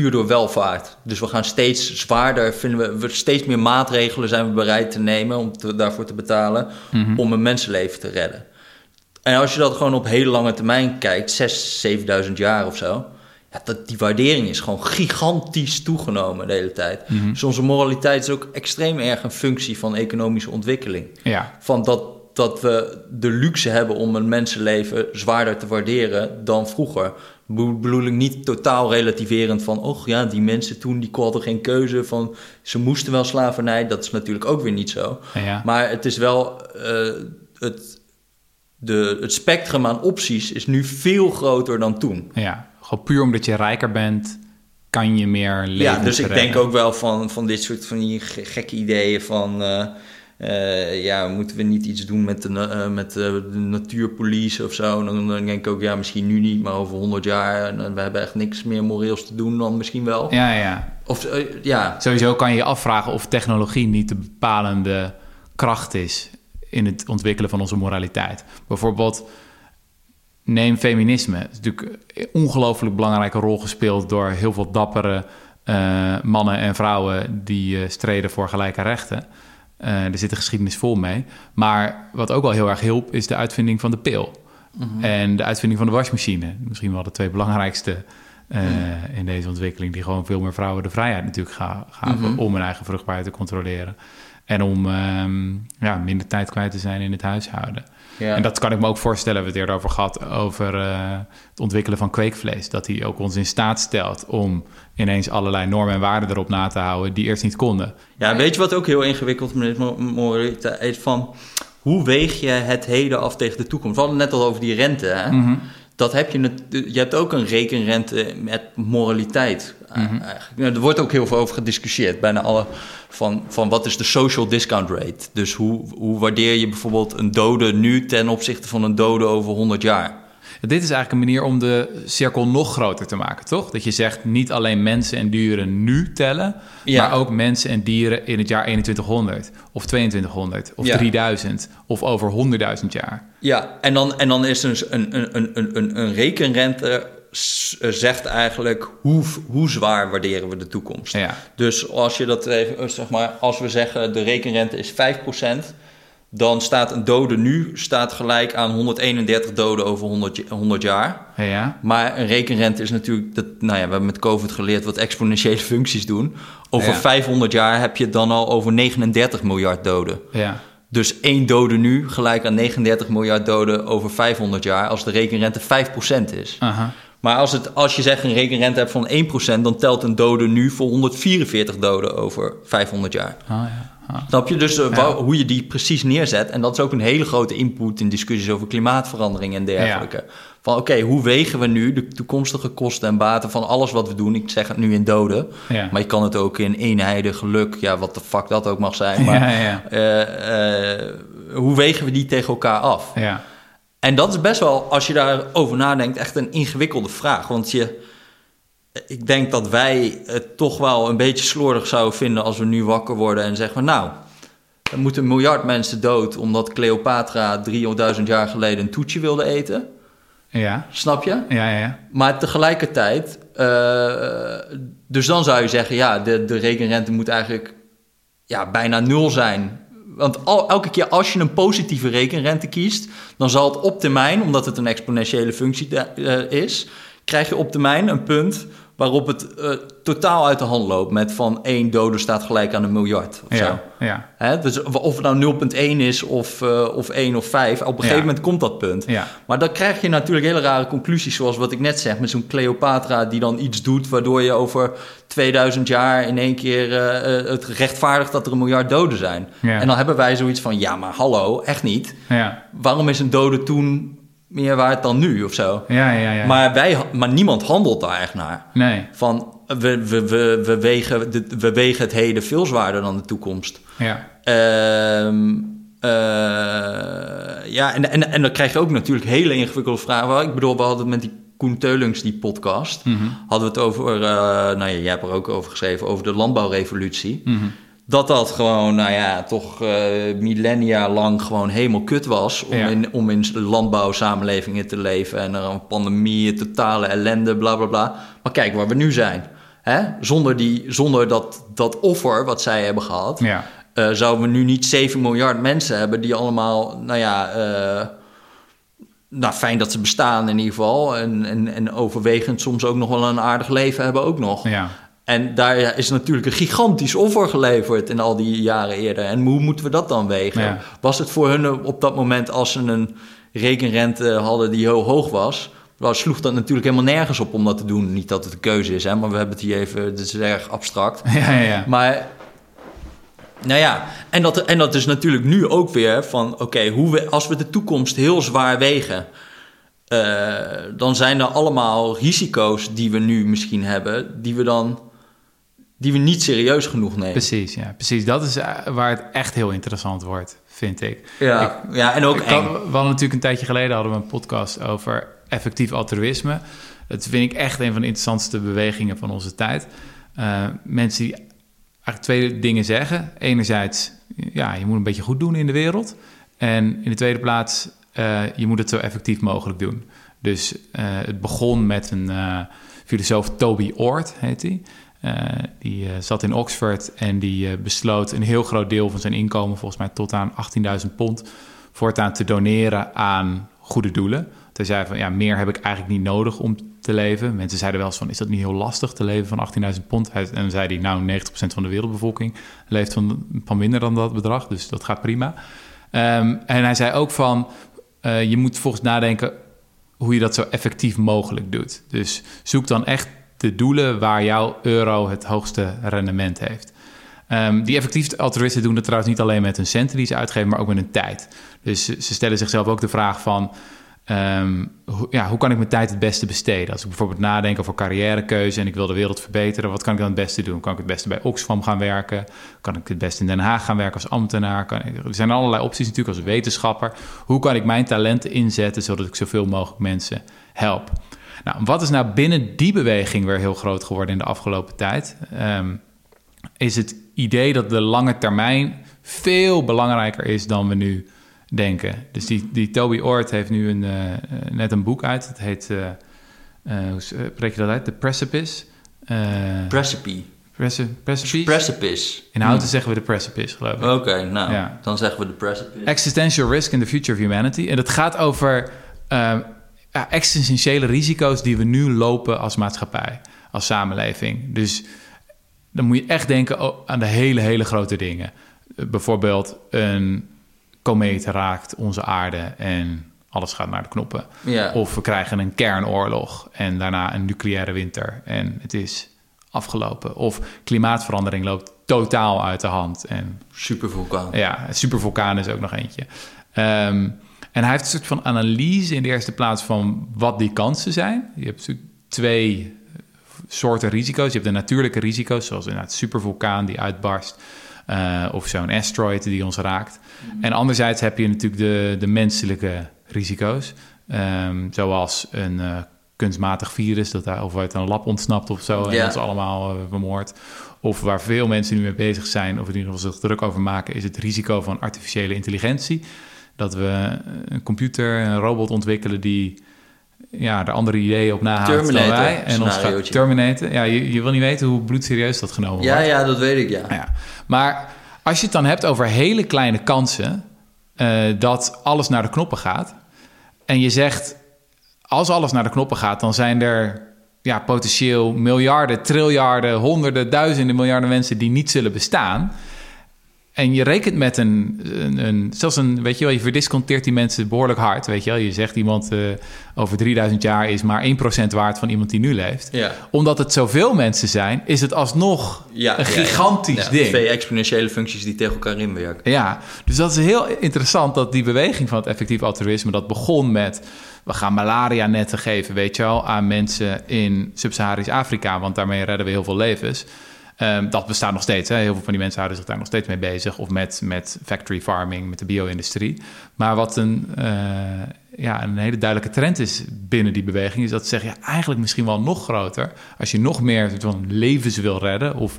[0.00, 0.96] puur door welvaart.
[1.02, 4.98] Dus we gaan steeds zwaarder, vinden we, we steeds meer maatregelen zijn we bereid te
[4.98, 7.18] nemen om te- daarvoor te betalen Mhm.
[7.18, 8.44] om een mensenleven te redden.
[9.22, 13.04] En als je dat gewoon op hele lange termijn kijkt, 6, 7000 jaar of zo,
[13.52, 17.08] ja, dat, die waardering is gewoon gigantisch toegenomen de hele tijd.
[17.08, 17.28] Mhm.
[17.32, 21.06] Dus onze moraliteit is ook extreem erg een functie van economische ontwikkeling.
[21.22, 22.02] Ja, Van dat,
[22.34, 27.12] dat we de luxe hebben om een mensenleven zwaarder te waarderen dan vroeger.
[27.52, 31.60] Be- Bedoel ik niet totaal relativerend van, oh ja, die mensen toen die hadden geen
[31.60, 33.86] keuze van, ze moesten wel slavernij.
[33.86, 35.20] Dat is natuurlijk ook weer niet zo.
[35.34, 35.62] Ja.
[35.64, 37.12] Maar het is wel, eh,
[37.58, 38.00] het,
[38.76, 42.30] de, het spectrum aan opties is nu veel groter dan toen.
[42.34, 44.38] Ja, gewoon puur omdat je rijker bent,
[44.90, 45.76] kan je meer leven.
[45.84, 49.20] Ja, dus ik denk ook wel van, van dit soort van die ge- gekke ideeën
[49.20, 49.62] van...
[49.62, 49.86] eh,
[50.40, 54.72] eh, ja, moeten we niet iets doen met de, eh, met de, de natuurpolice of
[54.72, 55.04] zo?
[55.04, 57.64] Dan, dan denk ik ook, ja, misschien nu niet, maar over 100 jaar...
[57.64, 60.34] en, eh, we hebben echt niks meer moreels te doen dan misschien wel.
[60.34, 60.98] Ja, ja.
[61.06, 65.14] Of, eh, ja, Sowieso kan je je afvragen of technologie niet de bepalende
[65.56, 66.30] kracht is
[66.70, 68.44] in het ontwikkelen van onze moraliteit.
[68.66, 69.28] Bijvoorbeeld,
[70.44, 71.36] neem feminisme.
[71.36, 75.24] Het is natuurlijk een ongelooflijk belangrijke rol gespeeld door heel veel dappere
[75.64, 79.24] eh, mannen en vrouwen die eh, streden voor gelijke rechten.
[79.80, 81.24] Eh, er zit een geschiedenis vol mee.
[81.54, 84.42] Maar wat ook wel heel erg hielp, is de uitvinding van de pil.
[85.00, 86.54] En de uitvinding van de wasmachine.
[86.58, 88.04] Misschien wel de twee belangrijkste
[88.48, 88.62] eh,
[89.18, 89.92] in deze ontwikkeling.
[89.92, 93.32] Die gewoon veel meer vrouwen de vrijheid natuurlijk ga- gaven om hun eigen vruchtbaarheid te
[93.32, 93.96] controleren.
[94.50, 97.84] En om ehm, ja, minder tijd kwijt te zijn in het huishouden.
[98.16, 98.34] Ja.
[98.34, 99.38] En dat kan ik me ook voorstellen.
[99.40, 101.18] We hebben het eerder over gehad over eh,
[101.50, 102.68] het ontwikkelen van kweekvlees.
[102.68, 106.66] Dat die ook ons in staat stelt om ineens allerlei normen en waarden erop na
[106.66, 107.94] te houden die eerst niet konden.
[108.18, 109.54] Ja, weet je wat ook heel ingewikkeld
[110.80, 110.98] is?
[110.98, 111.34] Van
[111.80, 113.96] hoe weeg je het heden af tegen de toekomst?
[113.96, 115.06] We hadden het net al over die rente.
[115.06, 115.54] Hè?
[115.96, 119.74] Dat heb je, je hebt ook een rekenrente met moraliteit.
[119.94, 120.40] Eh, eigenlijk.
[120.56, 122.20] Nou, Er wordt ook heel veel over gediscussieerd.
[122.20, 122.66] Bijna alle
[123.08, 125.28] van, van wat is de social discount rate?
[125.32, 129.52] Dus hoe, hoe waardeer je bijvoorbeeld een dode nu ten opzichte van een dode over
[129.52, 130.18] 100 jaar?
[130.60, 133.70] Dit is eigenlijk een manier om de cirkel nog groter te maken, toch?
[133.70, 137.08] Dat je zegt niet alleen mensen en dieren nu tellen, Ja.
[137.08, 140.96] maar ook mensen en dieren in het jaar 2100 of 2200 of Ja.
[140.96, 142.30] 3000 of over
[142.82, 143.24] 100.000 jaar.
[143.38, 147.04] Ja, en dan, en dan is dus een, een, een, een, een, een rekenrente eh,
[147.80, 151.12] zegt eigenlijk hoe, hoe zwaar waarderen we de toekomst.
[151.16, 151.36] Ja.
[151.56, 155.74] Dus als je dat even, eh, zeg maar, als we zeggen de rekenrente is 5%,
[156.32, 161.26] dan staat een dode nu staat gelijk aan 131 doden over 100, j- 100 jaar.
[161.36, 161.78] Ja.
[161.82, 165.58] Maar een rekenrente is natuurlijk, dat, nou ja, we hebben met COVID geleerd wat exponentiële
[165.58, 166.34] functies doen.
[166.70, 166.94] Over Ja.
[166.94, 170.20] 500 jaar heb je dan al over 39 miljard doden.
[170.32, 170.60] ja.
[170.92, 175.60] Dus één dode nu gelijk aan 39 miljard doden over 500 jaar als de rekenrente
[175.60, 176.58] 5% is.
[177.20, 179.08] Maar als, het, als je zegt een rekenrente hebt van
[179.58, 183.36] 1%, dan telt een dode nu voor 144 doden over 500 jaar.
[183.48, 183.98] Ah, ja.
[184.12, 184.22] Ah.
[184.28, 184.56] Snap je?
[184.56, 186.50] Dus eh, hoe je die precies neerzet.
[186.50, 190.24] En dat is ook een hele grote input in discussies over klimaatverandering en dergelijke.
[190.62, 194.14] Van oké, hoe wegen we nu de toekomstige kosten en baten van alles wat we
[194.14, 194.34] doen?
[194.34, 195.48] Ik zeg het nu in doden.
[195.68, 198.94] Maar je kan het ook in eenheden, geluk, ja, wat de fuck dat ook mag
[198.94, 199.24] zijn.
[199.24, 199.42] Maar
[199.90, 201.14] eh, eh,
[201.54, 203.12] hoe wegen we die tegen elkaar af?
[203.14, 203.44] ja.
[204.00, 207.48] En dat is best wel, als je daarover nadenkt, echt een ingewikkelde vraag.
[207.48, 208.00] Want je,
[209.06, 212.84] ik denk dat wij het toch wel een beetje slordig zouden vinden als we nu
[212.84, 214.10] wakker worden en zeggen: Nou,
[214.92, 217.62] er moeten een miljard mensen dood omdat Cleopatra
[218.16, 219.88] 300.000 jaar geleden een toetje wilde eten.
[220.48, 220.86] Ja.
[220.90, 221.42] Snap je?
[221.48, 221.98] Ja, ja, ja.
[222.12, 224.58] Maar tegelijkertijd, eh,
[225.06, 227.74] dus dan zou je zeggen: ja, de, de rekenrente moet eigenlijk
[228.44, 229.79] ja, bijna nul zijn.
[230.14, 234.42] Want al, elke keer als je een positieve rekenrente kiest, dan zal het op termijn,
[234.42, 236.86] omdat het een exponentiële functie eh, is,
[237.24, 238.66] krijg je op termijn een punt
[239.00, 239.70] waarop het eh,
[240.02, 243.42] totaal uit de hand loopt met van één dode staat gelijk aan een miljard.
[243.50, 243.64] Of zo.
[243.64, 244.28] Ja, ja.
[244.36, 244.58] Hè?
[244.58, 248.24] Dus of het nou 0,1 is of, eh, of 1 of 5, op een gegeven
[248.24, 249.04] moment komt dat punt.
[249.06, 249.26] Ja.
[249.46, 252.46] Maar dan krijg je natuurlijk hele rare conclusies, zoals wat ik net zeg, met zo'n
[252.46, 254.92] Cleopatra die dan iets doet waardoor je over
[255.26, 259.48] 2000 jaar in één keer eh, het rechtvaardigt dat er een miljard doden zijn.
[259.60, 259.80] Ja.
[259.80, 262.14] En dan hebben wij zoiets van, ja maar hallo, echt niet.
[262.28, 264.18] Ja, Waarom is een dode toen
[264.50, 265.84] meer waard dan nu of zo?
[265.88, 266.32] ja, ja.
[266.32, 266.46] ja.
[266.46, 268.66] Maar, wij, maar niemand handelt daar echt naar.
[268.74, 273.16] Nee, Van, we, we, we, we, wegen, de- we wegen het heden veel zwaarder dan
[273.16, 273.80] de toekomst.
[273.98, 274.28] ja.
[274.42, 275.54] Ehm,
[276.00, 280.48] eh, ja, en, en, en dan krijg je ook natuurlijk hele ingewikkelde vragen.
[280.48, 283.16] Ik bedoel, we hadden het met die Koen Teulings, die podcast, Mhm.
[283.48, 284.20] hadden we het over, eh,
[284.76, 287.42] nou ja, jij hebt er ook over geschreven, over de landbouwrevolutie.
[287.44, 287.64] Mhm.
[288.10, 289.90] Dat dat gewoon, nou ja, toch eh,
[290.38, 292.86] millennia lang gewoon helemaal kut was om, Ja.
[292.88, 295.38] in, om in landbouwsamenlevingen te leven.
[295.38, 298.14] En er een pandemie, totale ellende, bla bla bla.
[298.42, 299.44] Maar kijk waar we nu zijn.
[299.82, 300.00] Hè?
[300.20, 303.64] Zonder, die, zonder dat, dat offer wat zij hebben gehad, Ja.
[303.94, 308.06] eh, zouden we nu niet 7 miljard mensen hebben die allemaal, nou ja, eh,
[309.28, 311.16] nou fijn dat ze bestaan in ieder geval.
[311.16, 314.68] En, en, en overwegend soms ook nog wel een aardig leven hebben ook nog.
[314.68, 314.88] Ja.
[315.30, 319.24] En daar is natuurlijk een gigantisch offer geleverd in al die jaren eerder.
[319.24, 320.62] En hoe moeten we dat dan wegen?
[320.62, 320.78] Ja.
[321.00, 323.16] Was het voor hun op dat moment, als ze een
[323.52, 327.78] rekenrente hadden die heel hoog was, dan sloeg dat natuurlijk helemaal nergens op om dat
[327.78, 328.12] te doen.
[328.12, 330.34] Niet dat het een keuze is, hè, maar we hebben het hier even, het is
[330.34, 331.22] erg abstract.
[331.32, 331.84] Ja, ja, ja.
[331.86, 332.28] Maar,
[333.66, 337.28] nou ja, en dat, en dat is natuurlijk nu ook weer van, oké, hoe we,
[337.28, 339.26] als we de toekomst heel zwaar wegen,
[340.06, 340.54] eh,
[340.96, 344.98] dan zijn er allemaal risico's die we nu misschien hebben, die we dan,
[346.00, 347.32] die we niet serieus genoeg nemen.
[347.32, 347.94] Precies, ja.
[347.96, 348.24] Precies.
[348.24, 351.30] Dat is eh, waar het echt heel interessant wordt, vind ik.
[351.38, 352.62] Ja, ja en ook Ik eng.
[352.64, 356.60] we hadden natuurlijk een tijdje geleden hadden we een podcast over effectief altruïsme.
[357.08, 359.86] Dat vind ik echt een van de interessantste bewegingen van onze tijd.
[360.34, 361.34] Eh, mensen die
[362.04, 363.32] eigenlijk twee dingen zeggen.
[363.38, 364.12] Enerzijds,
[364.52, 366.16] ja, je moet een beetje goed doen in de wereld.
[366.56, 370.04] En in de tweede plaats, eh, je moet het zo effectief mogelijk doen.
[370.42, 372.30] Dus het begon met een
[373.04, 374.82] filosoof, Toby Ord heet hij.
[375.20, 375.34] Eh,
[375.78, 379.32] die eh, zat in Oxford en die eh, besloot een heel groot deel van zijn
[379.32, 380.52] inkomen, volgens mij tot aan
[381.02, 381.50] 18.000 pond,
[381.92, 384.48] voortaan te doneren aan goede doelen.
[384.72, 387.56] Hij zei van, ja, meer heb ik eigenlijk niet nodig om te leven.
[387.56, 390.30] Mensen zeiden wel eens van, is dat niet heel lastig te leven van 18.000 pond?
[390.30, 392.54] En dan zei hij, nou, 90% van de wereldbevolking
[392.88, 395.54] leeft van, minder dan dat bedrag, dus dat gaat prima.
[396.10, 397.68] Ehm, en hij zei ook van,
[398.22, 399.52] je moet volgens nadenken
[400.16, 402.02] hoe je dat zo effectief mogelijk doet.
[402.08, 403.28] Dus zoek dan echt
[403.60, 406.92] de doelen waar jouw euro het hoogste rendement heeft.
[407.48, 410.68] Ehm, die effectief altruïsten doen dat trouwens niet alleen met hun centen die ze uitgeven,
[410.68, 411.48] maar ook met hun tijd.
[411.82, 413.72] Dus ze stellen zichzelf ook de vraag van,
[414.24, 414.84] ehm,
[415.30, 416.92] ja, hoe kan ik mijn tijd het beste besteden?
[416.92, 420.18] Als ik bijvoorbeeld nadenk over carrièrekeuze en ik wil de wereld verbeteren, wat kan ik
[420.18, 420.80] dan het beste doen?
[420.80, 422.44] Kan ik het beste bij Oxfam gaan werken?
[422.80, 424.86] Kan ik het beste in Den Haag gaan werken als ambtenaar?
[424.86, 427.12] Kan ik, er zijn allerlei opties natuurlijk als wetenschapper.
[427.44, 430.42] Hoe kan ik mijn talenten inzetten zodat ik zoveel mogelijk mensen
[430.72, 431.10] help?
[431.64, 435.36] Nou, wat is nou binnen die beweging weer heel groot geworden in de afgelopen tijd?
[435.56, 435.94] Ehm,
[436.76, 441.28] is het idee dat de lange termijn veel belangrijker is dan we nu
[441.74, 442.14] denken.
[442.32, 444.10] Dus die, die Toby Ord heeft nu een, eh,
[444.72, 445.48] net een boek uit.
[445.48, 448.04] Het heet, eh, eh, hoe spreek je dat uit?
[448.04, 448.84] The Precipice.
[449.88, 450.42] Precipice.
[450.76, 451.64] Preci- Precipice?
[451.64, 452.42] Precipice.
[452.52, 454.02] In houten zeggen we de Precipice, geloof ik.
[454.02, 454.98] Oké, nou, Ja.
[455.02, 456.04] dan zeggen we de precipice.
[456.04, 457.88] Existential risk in the future of humanity.
[457.88, 458.90] En het gaat over
[459.28, 459.58] eh,
[460.12, 464.74] ja, existentiële risico's die we nu lopen als maatschappij, als samenleving.
[464.74, 465.04] Dus
[465.90, 468.52] dan moet je echt denken aan de hele, hele grote dingen.
[468.96, 470.48] Bijvoorbeeld een
[471.02, 474.44] komeet raakt onze aarde en alles gaat naar de knoppen.
[474.60, 474.92] Ja.
[474.92, 479.28] Of we krijgen een kernoorlog en daarna een nucleaire winter en het is
[479.70, 480.36] afgelopen.
[480.36, 484.48] Of klimaatverandering loopt totaal uit de hand en Supervulkaan.
[484.52, 486.26] ja, supervulkaan is ook nog eentje.
[486.72, 487.28] Ehm,
[487.72, 491.12] en hij heeft een soort van analyse in de eerste plaats van wat die kansen
[491.12, 491.50] zijn.
[491.56, 492.96] Je hebt natuurlijk twee
[493.68, 494.46] soorten risico's.
[494.46, 497.58] Je hebt de natuurlijke risico's, zoals inderdaad supervulkaan die uitbarst.
[498.06, 500.20] eh, of zo'n asteroid die ons raakt.
[500.60, 503.94] En anderzijds heb je natuurlijk de, de menselijke risico's.
[504.28, 505.96] Ehm, zoals een eh,
[506.36, 509.96] kunstmatig virus dat daar of uit een lab ontsnapt of zo en ons allemaal eh,
[510.08, 510.54] vermoordt.
[511.00, 513.80] Of waar veel mensen nu mee bezig zijn, of in ieder geval zich druk over
[513.80, 516.22] maken, is het risico van artificiële intelligentie.
[516.80, 519.82] Dat we een computer, een robot ontwikkelen die
[520.50, 522.62] ja, er andere ideeën op nahaalt dan wij.
[522.64, 523.92] En ons gaat terminaten.
[523.92, 526.28] Ja, je, je wil niet weten hoe bloedserieus dat genomen Ja, wordt.
[526.28, 527.02] ja, dat weet ik, ja.
[527.08, 527.28] Ja.
[527.66, 528.08] Maar
[528.42, 530.64] als je het dan hebt over hele kleine kansen
[531.16, 533.14] eh, dat alles naar de knoppen gaat.
[533.86, 534.56] En je zegt,
[535.22, 537.22] als alles naar de knoppen gaat, dan zijn er
[537.62, 542.72] ja, potentieel miljarden, triljarden, honderden, duizenden miljarden mensen die niet zullen bestaan.
[543.72, 547.32] En je rekent met een, een, een zelfs een, weet je wel, je verdisconteert die
[547.32, 548.58] mensen behoorlijk hard, weet je wel.
[548.58, 549.38] Je zegt iemand eh,
[549.94, 552.88] over 3000 jaar is maar 1% waard van iemand die nu leeft.
[552.92, 553.12] Ja.
[553.30, 557.10] Omdat het zoveel mensen zijn, is het alsnog Ja, een gigantisch ja.
[557.10, 557.26] Ding.
[557.26, 559.50] Twee exponentiële functies die tegen elkaar inwerken.
[559.50, 563.10] Ja, dus dat is heel interessant dat die beweging van het effectief altruïsme...
[563.10, 564.02] dat begon met,
[564.44, 566.46] we gaan malaria-netten geven, weet je wel...
[566.46, 570.24] aan mensen in Sub-Saharisch Afrika, want daarmee redden we heel veel levens.
[570.80, 571.88] Ehm, dat bestaat nog steeds.
[571.88, 571.96] Hè?
[571.96, 573.78] Heel veel van die mensen houden zich daar nog steeds mee bezig.
[573.78, 576.42] Of met, met factory farming, met de bio-industrie.
[576.74, 577.64] Maar wat een, eh,
[578.56, 581.04] ja, een hele duidelijke trend is binnen die beweging...
[581.04, 583.12] is dat ze zeggen, ja, eigenlijk misschien wel nog groter...
[583.38, 585.54] als je nog meer van levens wil redden...
[585.54, 585.78] of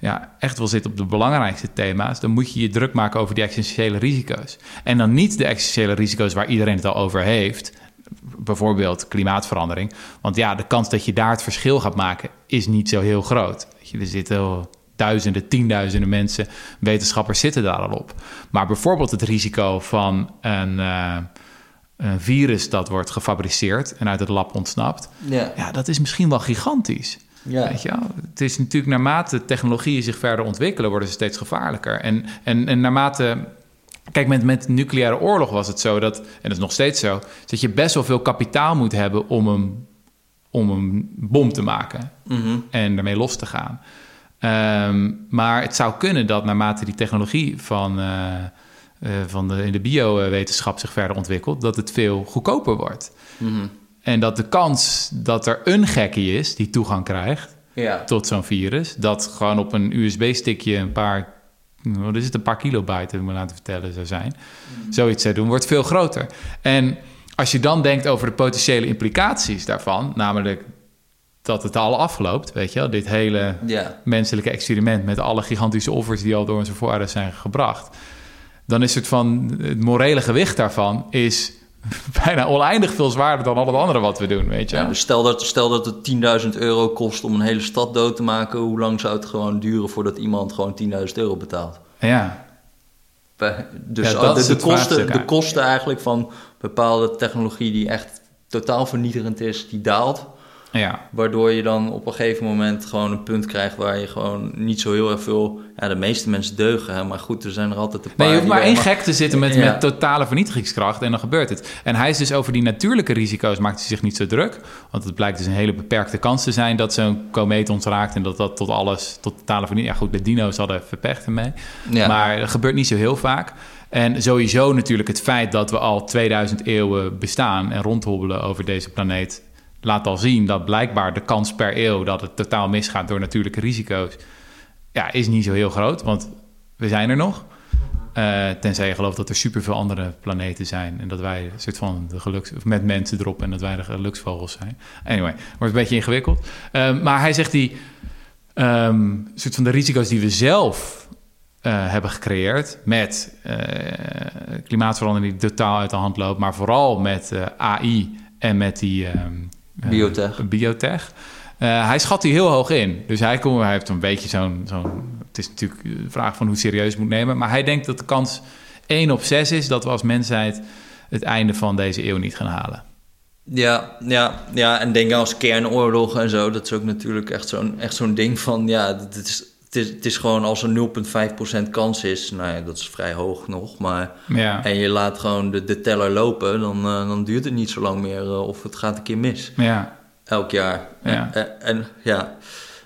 [0.00, 2.20] ja, echt wil zitten op de belangrijkste thema's...
[2.20, 4.58] dan moet je je druk maken over die existentiële risico's.
[4.84, 7.72] En dan niet de existentiële risico's waar iedereen het al over heeft...
[8.38, 9.92] bijvoorbeeld klimaatverandering.
[10.20, 12.28] Want ja, de kans dat je daar het verschil gaat maken...
[12.46, 13.66] is niet zo heel groot.
[13.92, 16.46] Er zitten duizenden, tienduizenden mensen...
[16.80, 18.14] wetenschappers zitten daar al op.
[18.50, 20.80] Maar bijvoorbeeld het risico van een...
[20.80, 21.16] eh,
[21.96, 25.52] een virus dat wordt gefabriceerd en uit het lab ontsnapt, Ja.
[25.56, 27.18] ja, dat is misschien wel gigantisch.
[27.42, 27.68] Ja.
[27.68, 28.10] Weet je wel?
[28.30, 32.00] Het is natuurlijk naarmate technologieën zich verder ontwikkelen, worden ze steeds gevaarlijker.
[32.00, 33.44] En, en, en naarmate.
[34.12, 37.20] Kijk, met, met nucleaire oorlog was het zo dat, en dat is nog steeds zo,
[37.46, 39.86] dat je best wel veel kapitaal moet hebben om een,
[40.56, 42.56] om een bom te maken Mhm.
[42.70, 43.80] en daarmee los te gaan.
[44.38, 48.34] Ehm, maar het zou kunnen dat naarmate die technologie van, eh,
[49.00, 53.12] eh, van de, in de biowetenschap zich verder ontwikkelt, dat het veel goedkoper wordt.
[53.38, 53.66] Mhm.
[54.02, 58.04] En dat de kans dat er een gekkie is die toegang krijgt Ja.
[58.04, 61.32] tot zo'n virus, dat gewoon op een USB-stickje een paar,
[61.82, 64.34] wat is het, een paar kilobyte, heb ik me laten vertellen, zou zijn,
[64.90, 66.26] zoiets zou doen, wordt veel groter.
[66.60, 66.96] En
[67.36, 70.64] als je dan denkt over de potentiële implicaties daarvan, namelijk
[71.42, 74.00] dat het al afloopt, weet je wel, dit hele Ja.
[74.04, 77.96] menselijke experiment met alle gigantische offers die al door onze voorouders zijn gebracht,
[78.66, 81.52] dan is het van het morele gewicht daarvan is
[82.24, 84.76] bijna oneindig veel zwaarder dan al het andere wat we doen, weet je.
[84.76, 88.16] Ja, dus stel dat, stel dat het 10.000 euro kost om een hele stad dood
[88.16, 88.58] te maken.
[88.58, 91.80] Hoe lang zou het gewoon duren voordat iemand gewoon 10.000 euro betaalt?
[91.98, 92.44] ja.
[93.72, 96.30] Dus Ja, de, is de, het kosten, de kosten eigenlijk van
[96.60, 100.26] bepaalde technologie die echt totaal vernietigend is, die daalt.
[100.70, 104.52] Ja, Waardoor je dan op een gegeven moment gewoon een punt krijgt waar je gewoon
[104.54, 105.60] niet zo heel erg veel...
[105.76, 108.26] Ja, de meeste mensen deugen, hè, maar goed, er zijn er altijd een paar...
[108.26, 109.64] Nee, je hoeft maar één gek te zitten met, Ja.
[109.64, 111.80] met totale vernietigingskracht en dan gebeurt het.
[111.84, 114.60] En hij is dus over die natuurlijke risico's maakt hij zich niet zo druk.
[114.90, 118.14] Want het blijkt dus een hele beperkte kans te zijn dat zo'n komeet ons raakt
[118.14, 120.00] en dat dat tot alles, tot totale vernietiging...
[120.00, 121.52] Ja goed, de dino's hadden verpechten mee.
[121.90, 122.06] Ja.
[122.06, 123.52] Maar dat gebeurt niet zo heel vaak.
[123.88, 128.90] En sowieso natuurlijk het feit dat we al 2000 eeuwen bestaan en rondhobbelen over deze
[128.90, 129.42] planeet...
[129.80, 133.60] laat al zien dat blijkbaar de kans per eeuw dat het totaal misgaat door natuurlijke
[133.60, 134.16] risico's...
[134.92, 136.30] ja, is niet zo heel groot, want
[136.76, 137.44] we zijn er nog.
[138.12, 141.00] Eh, tenzij je gelooft dat er superveel andere planeten zijn...
[141.00, 142.52] en dat wij een soort van de geluks...
[142.64, 144.78] met mensen erop en dat wij de geluksvogels zijn.
[145.04, 146.46] Anyway, wordt een beetje ingewikkeld.
[146.72, 147.76] Eh, maar hij zegt die...
[148.54, 151.06] ehm, soort van de risico's die we zelf
[151.66, 153.56] eh, hebben gecreëerd met eh,
[154.64, 159.06] klimaatverandering die totaal uit de hand loopt, maar vooral met eh, AI en met die
[159.06, 159.16] ehm,
[159.80, 160.48] eh, Biotech.
[160.48, 161.12] biotech.
[161.58, 163.04] Hij schat die heel hoog in.
[163.06, 165.18] Dus hij, komt, hij heeft een beetje zo'n, zo'n...
[165.28, 167.38] Het is natuurlijk de vraag van hoe serieus je moet nemen.
[167.38, 168.40] Maar hij denkt dat de kans
[168.86, 170.60] 1 op 6 is dat we als mensheid
[171.08, 172.82] het einde van deze eeuw niet gaan halen.
[173.44, 176.50] Ja, ja, ja, en denk aan als kernoorlog en zo.
[176.50, 178.68] Dat is ook natuurlijk echt zo'n, echt zo'n ding van...
[178.68, 179.44] Ja, het is,
[179.76, 180.88] is, het is gewoon als er
[181.64, 182.30] 0,5% kans is...
[182.30, 184.12] Nou ja, dat is vrij hoog nog, maar...
[184.26, 186.60] Ja, En je laat gewoon de, de teller lopen...
[186.60, 189.18] Dan, eh, dan duurt het niet zo lang meer eh, of het gaat een keer
[189.18, 189.52] mis.
[189.56, 190.88] ja, Elk jaar.
[191.04, 191.30] Ja.
[191.32, 192.36] En, en ja,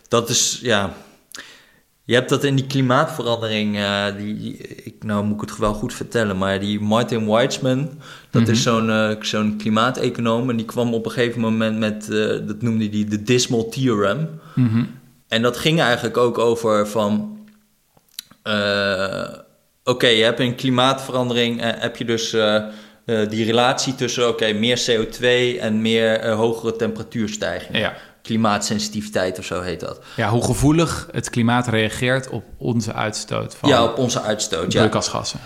[0.09, 0.59] dat is...
[0.63, 0.93] Ja,
[2.05, 5.95] je hebt dat in die klimaatverandering, eh, die, ik, nou moet ik het wel goed
[5.95, 7.91] vertellen, maar die Martin Weitzman,
[8.31, 8.51] dat Mhm.
[8.51, 12.63] is zo'n eh, zo'n klimaateconoom en die kwam op een gegeven moment met, eh, dat
[12.63, 14.29] noemde hij de Dismal Theorem.
[14.55, 14.85] Mhm.
[15.31, 17.39] En dat ging eigenlijk ook over van,
[18.43, 19.29] eh,
[19.85, 22.65] oké, je hebt een klimaatverandering, eh, heb je dus eh,
[23.05, 27.79] die relatie tussen, oké, meer CO2 en meer hogere temperatuurstijging.
[27.79, 27.95] ja.
[28.23, 30.01] Klimaatsensitiviteit of zo heet dat.
[30.17, 34.73] ja, hoe gevoelig het klimaat reageert op onze uitstoot van Ja, op onze uitstoot.
[34.73, 34.79] Ja.
[34.79, 35.41] broeikasgassen.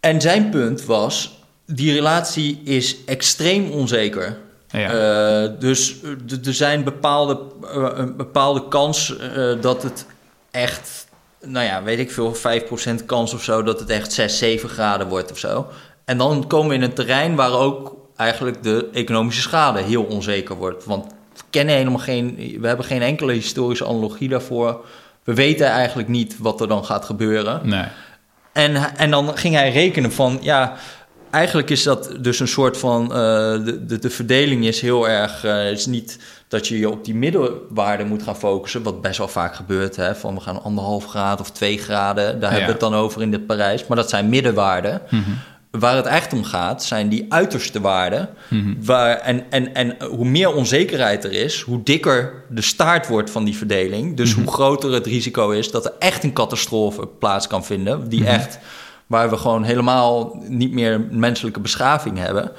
[0.00, 4.38] En zijn punt was, die relatie is extreem onzeker.
[4.72, 4.90] Ja.
[4.90, 9.16] Eh, dus eh, er zijn bepaalde, eh, een bepaalde kans
[9.60, 10.06] dat het
[10.50, 11.06] echt,
[11.44, 15.08] nou ja, weet ik veel, 5% kans of zo, dat het echt 6, 7 graden
[15.08, 15.66] wordt of zo.
[16.04, 20.56] En dan komen we in een terrein waar ook eigenlijk de economische schade heel onzeker
[20.56, 20.84] wordt.
[20.84, 24.84] Want we kennen helemaal geen, we hebben geen enkele historische analogie daarvoor.
[25.24, 27.60] We weten eigenlijk niet wat er dan gaat gebeuren.
[27.68, 27.86] Nee.
[28.52, 30.76] En, en dan ging hij rekenen van, ja,
[31.32, 33.18] eigenlijk is dat dus een soort van, eh,
[33.64, 36.18] de, de, de verdeling is heel erg, eh, het is niet
[36.48, 40.14] dat je je op die middenwaarde moet gaan focussen, wat best wel vaak gebeurt, hè,
[40.14, 43.30] van we gaan anderhalf graden of twee graden, daar hebben we het dan over in
[43.30, 45.02] dit Parijs, maar dat zijn middenwaarden.
[45.10, 45.30] Mhm.
[45.70, 48.28] Waar het echt om gaat, zijn die uiterste waarden.
[48.84, 53.44] Waar, en, en, en hoe meer onzekerheid er is, hoe dikker de staart wordt van
[53.44, 54.16] die verdeling.
[54.16, 58.08] Dus hoe groter het risico is dat er echt een catastrofe plaats kan vinden.
[58.08, 58.58] Die echt,
[59.12, 62.52] waar we gewoon helemaal niet meer menselijke beschaving hebben.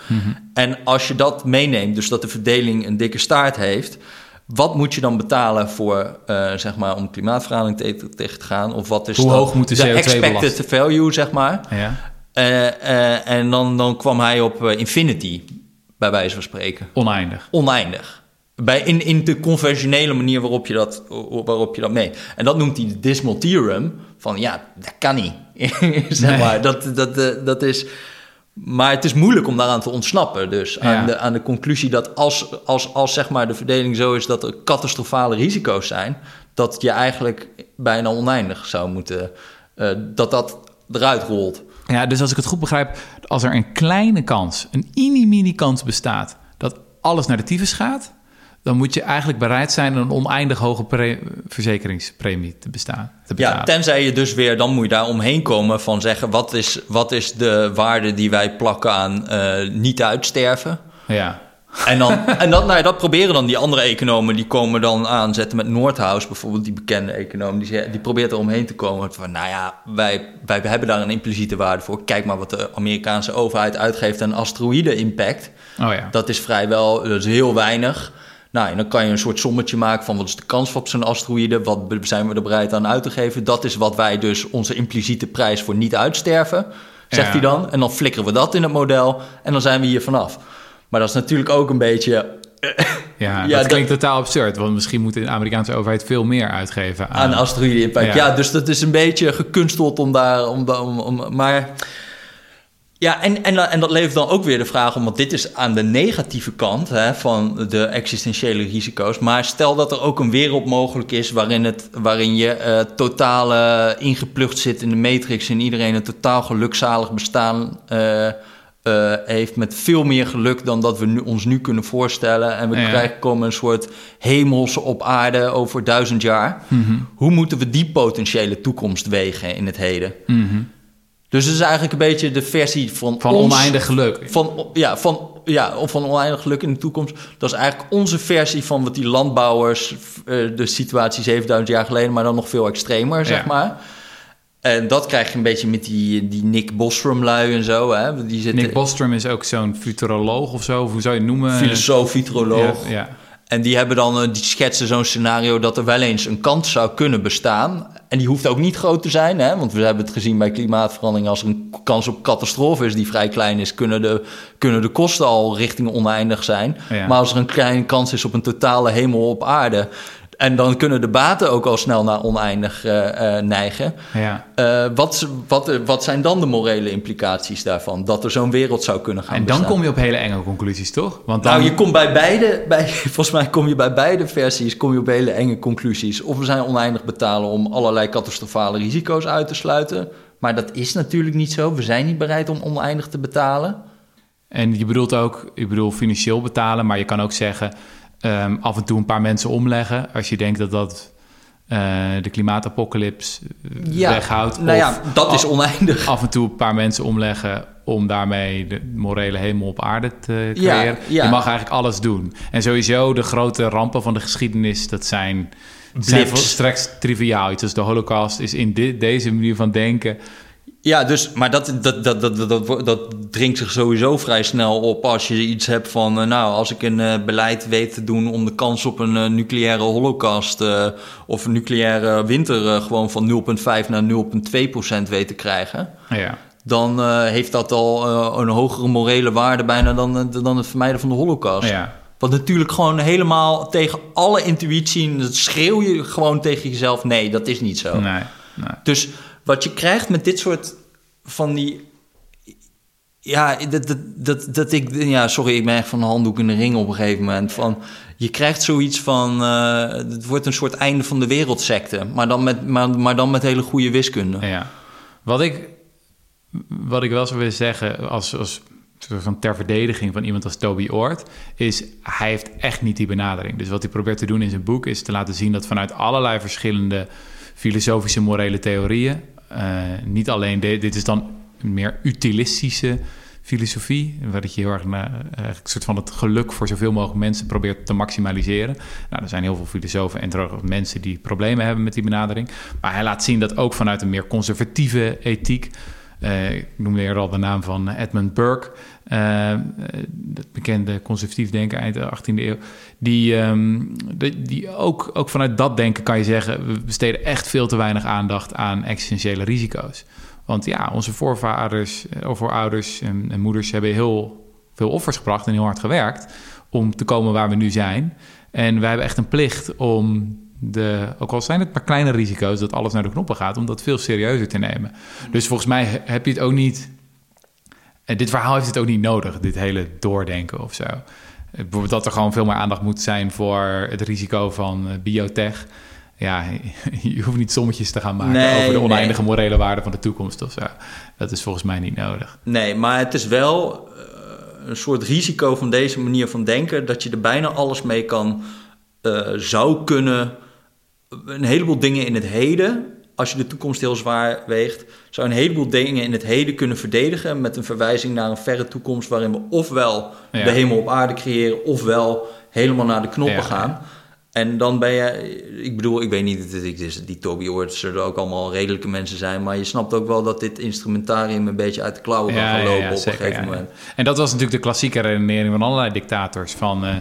[0.54, 3.98] En als je dat meeneemt, dus dat de verdeling een dikke staart heeft.
[4.46, 8.74] Wat moet je dan betalen voor, eh, zeg maar, om klimaatverandering te- tegen te gaan?
[8.74, 11.62] Of wat is Hoe hoog moet de de CO2 expected value, zeg maar?
[11.70, 12.12] Ja.
[12.34, 15.42] Eh, eh, en dan, dan kwam hij op infinity,
[15.98, 16.88] bij wijze van spreken.
[16.94, 17.48] Oneindig.
[17.52, 18.24] Oneindig.
[18.56, 21.04] Bij, in, in de conventionele manier waarop je, dat,
[21.46, 22.12] waarop je dat mee.
[22.36, 23.94] En dat noemt hij de Dismal Theorem.
[24.24, 25.34] Van ja, dat kan niet.
[26.10, 26.40] zeg Nee.
[26.40, 26.62] maar.
[26.62, 27.86] Dat, dat, eh, dat is.
[28.54, 30.50] Maar het is moeilijk om daaraan te ontsnappen.
[30.50, 31.06] Dus aan, Ja.
[31.06, 34.44] de, aan de conclusie dat als, als, als zeg maar de verdeling zo is dat
[34.44, 36.18] er catastrofale risico's zijn,
[36.54, 39.32] dat je eigenlijk bijna oneindig zou moeten,
[39.76, 40.58] eh, dat dat
[40.92, 41.62] eruit rolt.
[41.88, 42.98] Ja, dus als ik het goed begrijp,
[43.28, 48.14] als er een kleine kans, een mini-mini kans bestaat dat alles naar de tyfus gaat,
[48.64, 53.58] dan moet je eigenlijk bereid zijn een oneindig hoge pre- verzekeringspremie te, bestaan, te betalen.
[53.58, 56.80] Ja, tenzij je dus weer, dan moet je daar omheen komen van zeggen, wat is,
[56.88, 60.80] wat is de waarde die wij plakken aan eh, niet uitsterven?
[61.08, 61.42] ja.
[61.86, 65.08] En, dan, en dat, nou ja, dat proberen dan die andere economen, die komen dan
[65.08, 69.32] aanzetten met Noordhaus, bijvoorbeeld die bekende econoom, die, die probeert er omheen te komen van,
[69.32, 72.04] nou ja, wij, wij hebben daar een impliciete waarde voor.
[72.04, 75.52] Kijk maar wat de Amerikaanse overheid uitgeeft aan asteroïde-impact.
[75.82, 76.08] Oh ja.
[76.12, 78.12] Dat is vrijwel, dat is heel weinig.
[78.54, 80.88] Nou, en dan kan je een soort sommetje maken van wat is de kans op
[80.88, 83.44] zo'n asteroïde, wat zijn we er bereid aan uit te geven.
[83.44, 86.66] Dat is wat wij dus, onze impliciete prijs voor niet uitsterven,
[87.10, 87.32] zegt Ja.
[87.32, 87.72] hij dan.
[87.72, 90.38] En dan flikkeren we dat in het model en dan zijn we hier vanaf.
[90.90, 92.12] Maar dat is natuurlijk ook een beetje
[92.60, 92.74] Ja,
[93.18, 94.58] Ja, dat dat- klinkt totaal absurd.
[94.58, 97.22] Want misschien moet de Amerikaanse overheid veel meer uitgeven aan...
[97.22, 97.38] aan.
[98.06, 98.16] Ja.
[98.16, 98.36] Ja.
[98.36, 100.48] dus dat is een beetje gekunsteld om daar...
[100.48, 101.70] Om, om, om, maar
[103.04, 105.04] ja, en, en, en dat levert dan ook weer de vraag om...
[105.04, 109.20] want dit is aan de negatieve kant hè, van de existentiële risico's.
[109.20, 111.32] Maar stel dat er ook een wereld mogelijk is...
[111.32, 115.50] waarin, het, waarin je eh totaal eh, ingeplucht zit in de matrix...
[115.50, 117.80] en iedereen een totaal gelukzalig bestaan...
[117.88, 118.28] eh,
[119.26, 122.58] heeft met veel meer geluk dan dat we nu, ons nu kunnen voorstellen.
[122.58, 122.90] En we Ja.
[122.90, 123.88] krijgen komen een soort
[124.20, 126.64] hemelse op aarde over duizend jaar.
[126.68, 126.94] Mhm.
[127.16, 130.14] Hoe moeten we die potentiële toekomst wegen in het heden?
[130.28, 130.62] Mhm.
[131.34, 134.20] Dus het is eigenlijk een beetje de versie van, Van ons- oneindig geluk.
[134.26, 137.14] Van, ja, van, ja, of van oneindig geluk in de toekomst.
[137.38, 139.96] Dat is eigenlijk onze versie van wat die landbouwers...
[140.26, 143.82] eh, de situatie 7000 jaar geleden, maar dan nog veel extremer, zeg maar.
[144.62, 147.92] En dat krijg je een beetje met die, die Nick Bostrom-lui en zo.
[147.92, 148.26] Hè?
[148.26, 150.84] Die zitten, Nick Bostrom is ook zo'n futuroloog of zo.
[150.84, 151.52] Of hoe zou je het noemen?
[151.52, 152.84] filosoof, futuroloog.
[152.84, 153.10] Ja, ja.
[153.54, 156.72] En die hebben dan, eh, die schetsen zo'n scenario dat er wel eens een kans
[156.72, 157.88] zou kunnen bestaan.
[158.08, 159.58] En die hoeft ook niet groot te zijn, hè?
[159.58, 161.30] want we hebben het gezien bij klimaatverandering.
[161.30, 164.26] Als er een kans op catastrofe is die vrij klein is, kunnen de,
[164.58, 166.78] kunnen de kosten al richting oneindig zijn.
[166.90, 167.08] Ja.
[167.08, 169.88] Maar als er een kleine kans is op een totale hemel op aarde.
[170.38, 173.94] En dan kunnen de baten ook al snel naar oneindig eh, eh, neigen.
[174.14, 174.46] ja.
[174.56, 178.06] Eh, wat, wat, wat zijn dan de morele implicaties daarvan?
[178.06, 179.76] Dat er zo'n wereld zou kunnen gaan En dan bestaan?
[179.76, 181.22] kom je op hele enge conclusies, toch?
[181.26, 181.52] Want dan...
[181.52, 185.00] Nou, je komt bij beide, bij, volgens mij kom je bij beide versies kom je
[185.00, 186.22] op hele enge conclusies.
[186.22, 190.08] Of we zijn oneindig betalen om allerlei catastrofale risico's uit te sluiten.
[190.40, 191.74] Maar dat is natuurlijk niet zo.
[191.74, 193.82] We zijn niet bereid om oneindig te betalen.
[194.48, 197.74] En je bedoelt ook, ik bedoel financieel betalen, maar je kan ook zeggen
[198.24, 200.14] ehm, af en toe een paar mensen omleggen.
[200.14, 201.12] Als je denkt dat dat
[201.68, 201.80] eh,
[202.22, 203.42] de klimaatapocalyps
[204.00, 204.60] eh, weghoudt.
[204.62, 206.08] Nou ja, dat is oneindig.
[206.08, 210.52] af en toe een paar mensen omleggen om daarmee de morele hemel op aarde te
[210.54, 210.98] Ja, creëren.
[211.08, 211.24] ja.
[211.24, 212.34] Je mag eigenlijk alles doen.
[212.52, 215.50] En sowieso de grote rampen van de geschiedenis, dat zijn,
[216.00, 216.30] zijn Blips.
[216.40, 217.52] volstrekt triviaal.
[217.52, 220.18] Iets als de holocaust is in deze manier van denken...
[220.84, 223.00] Ja, dus, maar dat, dat, dat, dat, dat, dat,
[223.32, 226.20] dringt zich sowieso vrij snel op als je iets hebt van...
[226.20, 229.18] eh, nou, als ik een eh, beleid weet te doen om de kans op een
[229.18, 230.64] eh, nucleaire holocaust...
[231.28, 233.44] of een nucleaire winter gewoon van
[233.84, 235.90] 0,5 naar 0,2 procent weet te krijgen...
[236.10, 236.38] Ja.
[236.64, 238.10] dan heeft dat al
[238.40, 241.70] een hogere morele waarde bijna dan, dan het vermijden van de holocaust.
[241.70, 241.94] Ja.
[242.18, 245.18] Wat natuurlijk gewoon helemaal tegen alle intuïtie...
[245.18, 247.04] dat schreeuw je gewoon tegen jezelf...
[247.04, 248.00] nee, dat is niet zo.
[248.00, 248.22] Nee,
[248.54, 248.70] nee.
[248.84, 249.10] Dus
[249.44, 250.76] wat je krijgt met dit soort
[251.24, 251.92] van die.
[253.20, 254.96] Ja, dat, dat, dat, dat ik.
[254.96, 257.52] Ja, sorry, ik ben echt van de handdoek in de ring op een gegeven moment.
[257.52, 257.78] Van,
[258.18, 259.44] je krijgt zoiets van.
[259.44, 262.06] eh, het wordt een soort einde van de wereldsecte.
[262.14, 264.46] Maar dan met, maar, maar dan met hele goede wiskunde.
[264.48, 264.72] Ja.
[265.24, 265.70] Wat ik,
[266.68, 268.62] wat ik wel zou willen zeggen als, als
[269.10, 271.24] van ter verdediging van iemand als Toby Oort,
[271.56, 273.58] is hij heeft echt niet die benadering.
[273.58, 275.94] Dus wat hij probeert te doen in zijn boek is te laten zien dat vanuit
[275.94, 277.08] allerlei verschillende
[277.54, 279.22] filosofische morele theorieën,
[280.06, 281.32] niet alleen dit is dan
[281.62, 283.00] een meer utilistische
[283.44, 287.20] filosofie, waar dat je heel erg naar, eigenlijk soort van het geluk voor zoveel mogelijk
[287.20, 288.76] mensen probeert te maximaliseren.
[289.10, 290.30] Nou, er zijn heel veel filosofen en
[290.64, 292.50] mensen die problemen hebben met die benadering.
[292.82, 295.72] Maar hij laat zien dat ook vanuit een meer conservatieve ethiek, eh,
[296.32, 298.72] ik noemde eerder al de naam van Edmund Burke,
[299.04, 299.60] eh, eh,
[300.10, 302.58] dat bekende conservatief denker eind de 18e eeuw,
[302.98, 303.80] die, ehm,
[304.38, 308.06] die, ook, ook vanuit dat denken kan je zeggen, we besteden echt veel te weinig
[308.06, 310.06] aandacht aan existentiële risico's.
[310.46, 315.48] Want ja, onze voorvaders, eh, of voorouders en, en moeders hebben heel veel offers gebracht
[315.48, 316.34] en heel hard gewerkt
[316.70, 318.14] om te komen waar we nu zijn.
[318.52, 320.38] En wij hebben echt een plicht om
[320.72, 323.66] de, ook al zijn het maar kleine risico's, dat alles naar de knoppen gaat, om
[323.66, 324.92] dat veel serieuzer te nemen.
[325.32, 326.92] Dus volgens mij he- heb je het ook niet.
[328.06, 330.84] En dit verhaal heeft het ook niet nodig, dit hele doordenken of zo.
[331.52, 335.66] Bijvoorbeeld dat er gewoon veel meer aandacht moet zijn voor het risico van eh, biotech.
[336.18, 336.44] Ja,
[337.02, 339.30] je hoeft niet sommetjes te gaan maken Nee, over de oneindige nee.
[339.30, 340.62] morele waarde van de toekomst of zo.
[341.18, 342.38] Dat is volgens mij niet nodig.
[342.44, 346.86] Nee, maar het is wel eh, een soort risico van deze manier van denken...
[346.86, 348.42] dat je er bijna alles mee kan,
[349.02, 350.32] eh, zou kunnen...
[351.26, 352.86] Een heleboel dingen in het heden,
[353.16, 354.86] als je de toekomst heel zwaar weegt...
[355.10, 357.42] zou een heleboel dingen in het heden kunnen verdedigen...
[357.42, 359.10] met een verwijzing naar een verre toekomst...
[359.10, 360.44] waarin we ofwel Ja.
[360.44, 361.66] de hemel op aarde creëren...
[361.66, 363.82] ofwel helemaal naar de knoppen Ja, gaan...
[364.32, 365.12] En dan ben je,
[365.64, 369.44] ik bedoel, ik weet niet, is- die Toby Orts zullen ook allemaal redelijke mensen zijn,
[369.44, 372.64] maar je snapt ook wel dat dit instrumentarium een beetje uit de klauwen kan gaan
[372.64, 373.70] lopen op zeker, een gegeven moment.
[373.96, 376.52] En dat was natuurlijk de klassieke redenering van allerlei dictators.
[376.52, 376.96] Van eh,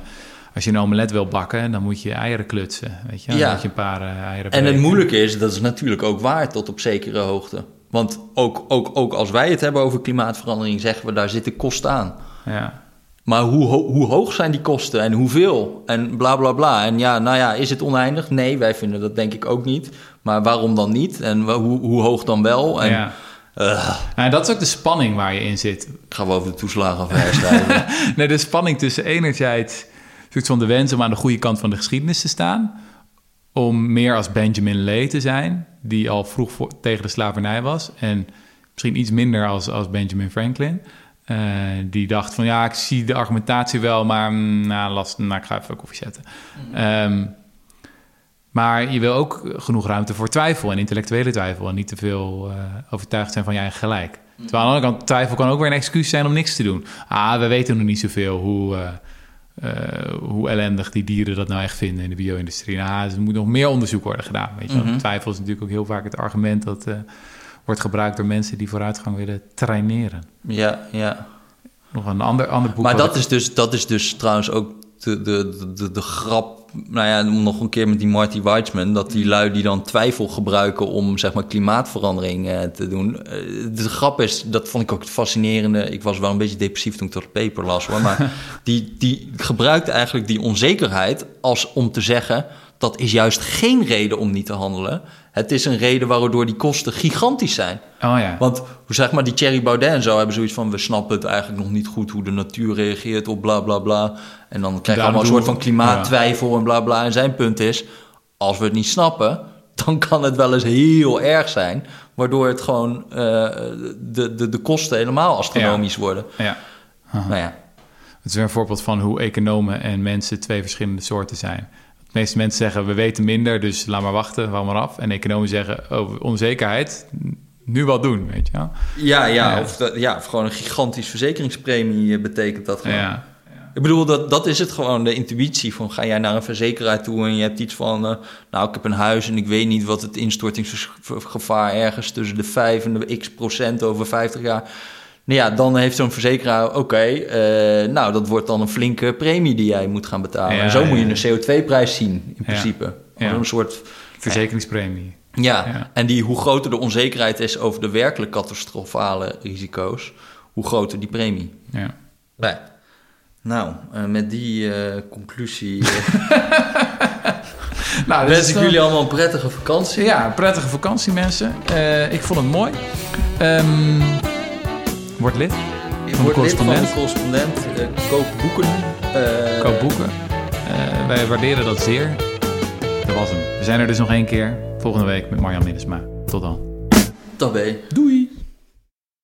[0.55, 2.99] als je een omelet wil bakken, dan moet je eieren klutsen.
[3.11, 3.53] Weet je, dan Ja.
[3.53, 4.81] moet je een paar eh, eieren En het breken.
[4.81, 7.65] moeilijke is, dat is natuurlijk ook waar tot op zekere hoogte.
[7.91, 11.91] Want ook, ook, ook als wij het hebben over klimaatverandering, zeggen we daar zitten kosten
[11.91, 12.15] aan.
[12.47, 12.81] Ja.
[13.25, 15.83] Maar hoe, ho- hoe hoog zijn die kosten en hoeveel?
[15.87, 16.85] En bla bla bla.
[16.85, 18.31] En ja, nou ja, is het oneindig?
[18.31, 19.91] Nee, wij vinden dat denk ik ook niet.
[20.23, 21.21] Maar waarom dan niet?
[21.21, 22.83] En hoe, hoe hoog dan wel?
[22.83, 23.13] En ja.
[23.55, 25.89] eh, Nou, dat is ook de spanning waar je in zit.
[26.09, 27.85] gaan we over de toeslagenaffaire schrijven.
[28.17, 29.85] nee, de spanning tussen enerzijds
[30.33, 32.81] soort van de wens om aan de goede kant van de geschiedenis te staan.
[33.53, 37.91] Om meer als Benjamin Lee te zijn, die al vroeg voor, tegen de slavernij was.
[37.99, 38.27] En
[38.73, 40.81] misschien iets minder als, als Benjamin Franklin.
[41.25, 41.37] eh,
[41.85, 45.47] die dacht van ja, ik zie de argumentatie wel, maar mm, nou, last, nou, ik
[45.47, 46.23] ga even koffie zetten.
[46.75, 47.27] Ehm,
[48.51, 51.69] maar je wil ook genoeg ruimte voor twijfel en intellectuele twijfel.
[51.69, 52.57] En niet te veel eh,
[52.91, 54.21] overtuigd zijn van je eigen gelijk.
[54.37, 56.63] Terwijl aan de andere kant, twijfel kan ook weer een excuus zijn om niks te
[56.63, 56.85] doen.
[57.09, 58.89] Ah, we weten nog niet zoveel hoe, eh,
[59.55, 59.71] eh,
[60.21, 62.77] hoe ellendig die dieren dat nou echt vinden in de bio-industrie.
[62.77, 64.51] Nou, er moet nog meer onderzoek worden gedaan.
[64.59, 64.79] Weet je.
[64.79, 64.97] Mhm.
[64.97, 66.95] Twijfel is natuurlijk ook heel vaak het argument dat eh,
[67.65, 70.23] wordt gebruikt door mensen die vooruitgang willen traineren.
[70.47, 71.27] ja, ja.
[71.93, 72.85] Nog een ander, ander boek.
[72.85, 74.73] Maar dat ik- is, dus, dat is dus trouwens ook
[75.03, 76.61] de, de, de, de grap.
[76.89, 78.95] Nou ja, om nog een keer met die Marty Weitzman.
[78.95, 83.23] Dat die lui die dan twijfel gebruiken om zeg maar klimaatverandering eh, te doen.
[83.23, 83.33] Eh,
[83.73, 85.91] de grap is, dat vond ik ook het fascinerende.
[85.91, 88.01] Ik was wel een beetje depressief toen ik dat paper las hoor.
[88.01, 88.33] Maar
[88.65, 92.47] die, die gebruikt eigenlijk die onzekerheid als om te zeggen.
[92.83, 95.03] Dat is juist geen reden om niet te handelen.
[95.33, 97.81] Het is een reden waardoor die kosten gigantisch zijn.
[97.95, 98.37] Oh ja.
[98.39, 100.71] Want hoe zeg maar, die Thierry Baudet en zo hebben zoiets van...
[100.71, 104.15] we snappen het eigenlijk nog niet goed hoe de natuur reageert op bla bla bla.
[104.49, 107.05] En dan krijg je allemaal een soort van klimaattwijfel en bla bla.
[107.05, 107.85] En zijn punt is,
[108.37, 109.41] als we het niet snappen...
[109.85, 111.87] dan kan het wel eens heel erg zijn...
[112.15, 113.17] waardoor het gewoon eh,
[113.99, 116.25] de, de, de kosten helemaal astronomisch worden.
[116.39, 116.57] ja.
[117.13, 117.55] Nou ja,
[118.17, 121.69] Het is weer een voorbeeld van hoe economen en mensen twee verschillende soorten zijn.
[122.13, 124.99] De meeste mensen zeggen, we weten minder, dus laat maar wachten, wacht maar af.
[124.99, 127.07] En economen zeggen, oh, onzekerheid,
[127.65, 128.71] nu wat doen, weet je wel.
[128.97, 129.61] ja, ja, Ja.
[129.61, 132.97] Of, dat- ja, of gewoon een gigantisch verzekeringspremie eh, betekent dat gewoon.
[132.97, 133.25] Ja,
[133.75, 137.03] Ik bedoel, dat, dat is het gewoon, de intuïtie van ga jij naar een verzekeraar
[137.03, 138.15] toe en je hebt iets van, eh,
[138.51, 142.45] nou ik heb een huis en ik weet niet wat het instortingsgevaar ergens tussen de
[142.45, 144.63] 5 en de x procent over 50 jaar.
[145.25, 149.55] Nou ja, dan heeft zo'n verzekeraar, oké, eh, nou dat wordt dan een flinke premie
[149.55, 150.57] die jij moet gaan betalen.
[150.57, 152.95] Ja, en zo ja, moet je een CO2-prijs zien in principe.
[153.17, 153.81] Een soort
[154.19, 155.17] verzekeringspremie.
[155.33, 155.91] ja, Ja.
[155.93, 160.13] en die, hoe groter de onzekerheid is over de werkelijk catastrofale risico's,
[160.53, 161.55] hoe groter die premie.
[161.71, 161.95] Ja.
[162.37, 162.55] Nee.
[163.43, 165.83] Nou, eh, met die eh, conclusie
[168.07, 170.05] Nou, wens ik jullie allemaal een prettige vakantie.
[170.05, 171.55] Ja, prettige vakantie mensen.
[172.11, 172.73] Ik vond het mooi.
[173.39, 174.01] Ehm,
[175.23, 175.51] word lid.
[176.07, 176.95] Je Van de wordt lid van de correspondent.
[176.95, 177.67] correspondent.
[177.79, 178.71] eh, koop boeken.
[179.15, 180.11] eh, Koop boeken.
[180.69, 182.11] Eh, wij waarderen dat zeer.
[183.07, 183.39] Dat was hem.
[183.59, 184.57] We zijn er dus nog één keer.
[184.79, 186.01] Volgende week met Marjan Minnesma.
[186.27, 186.61] Tot dan.
[187.37, 187.77] Tabé.
[187.89, 188.31] Doei!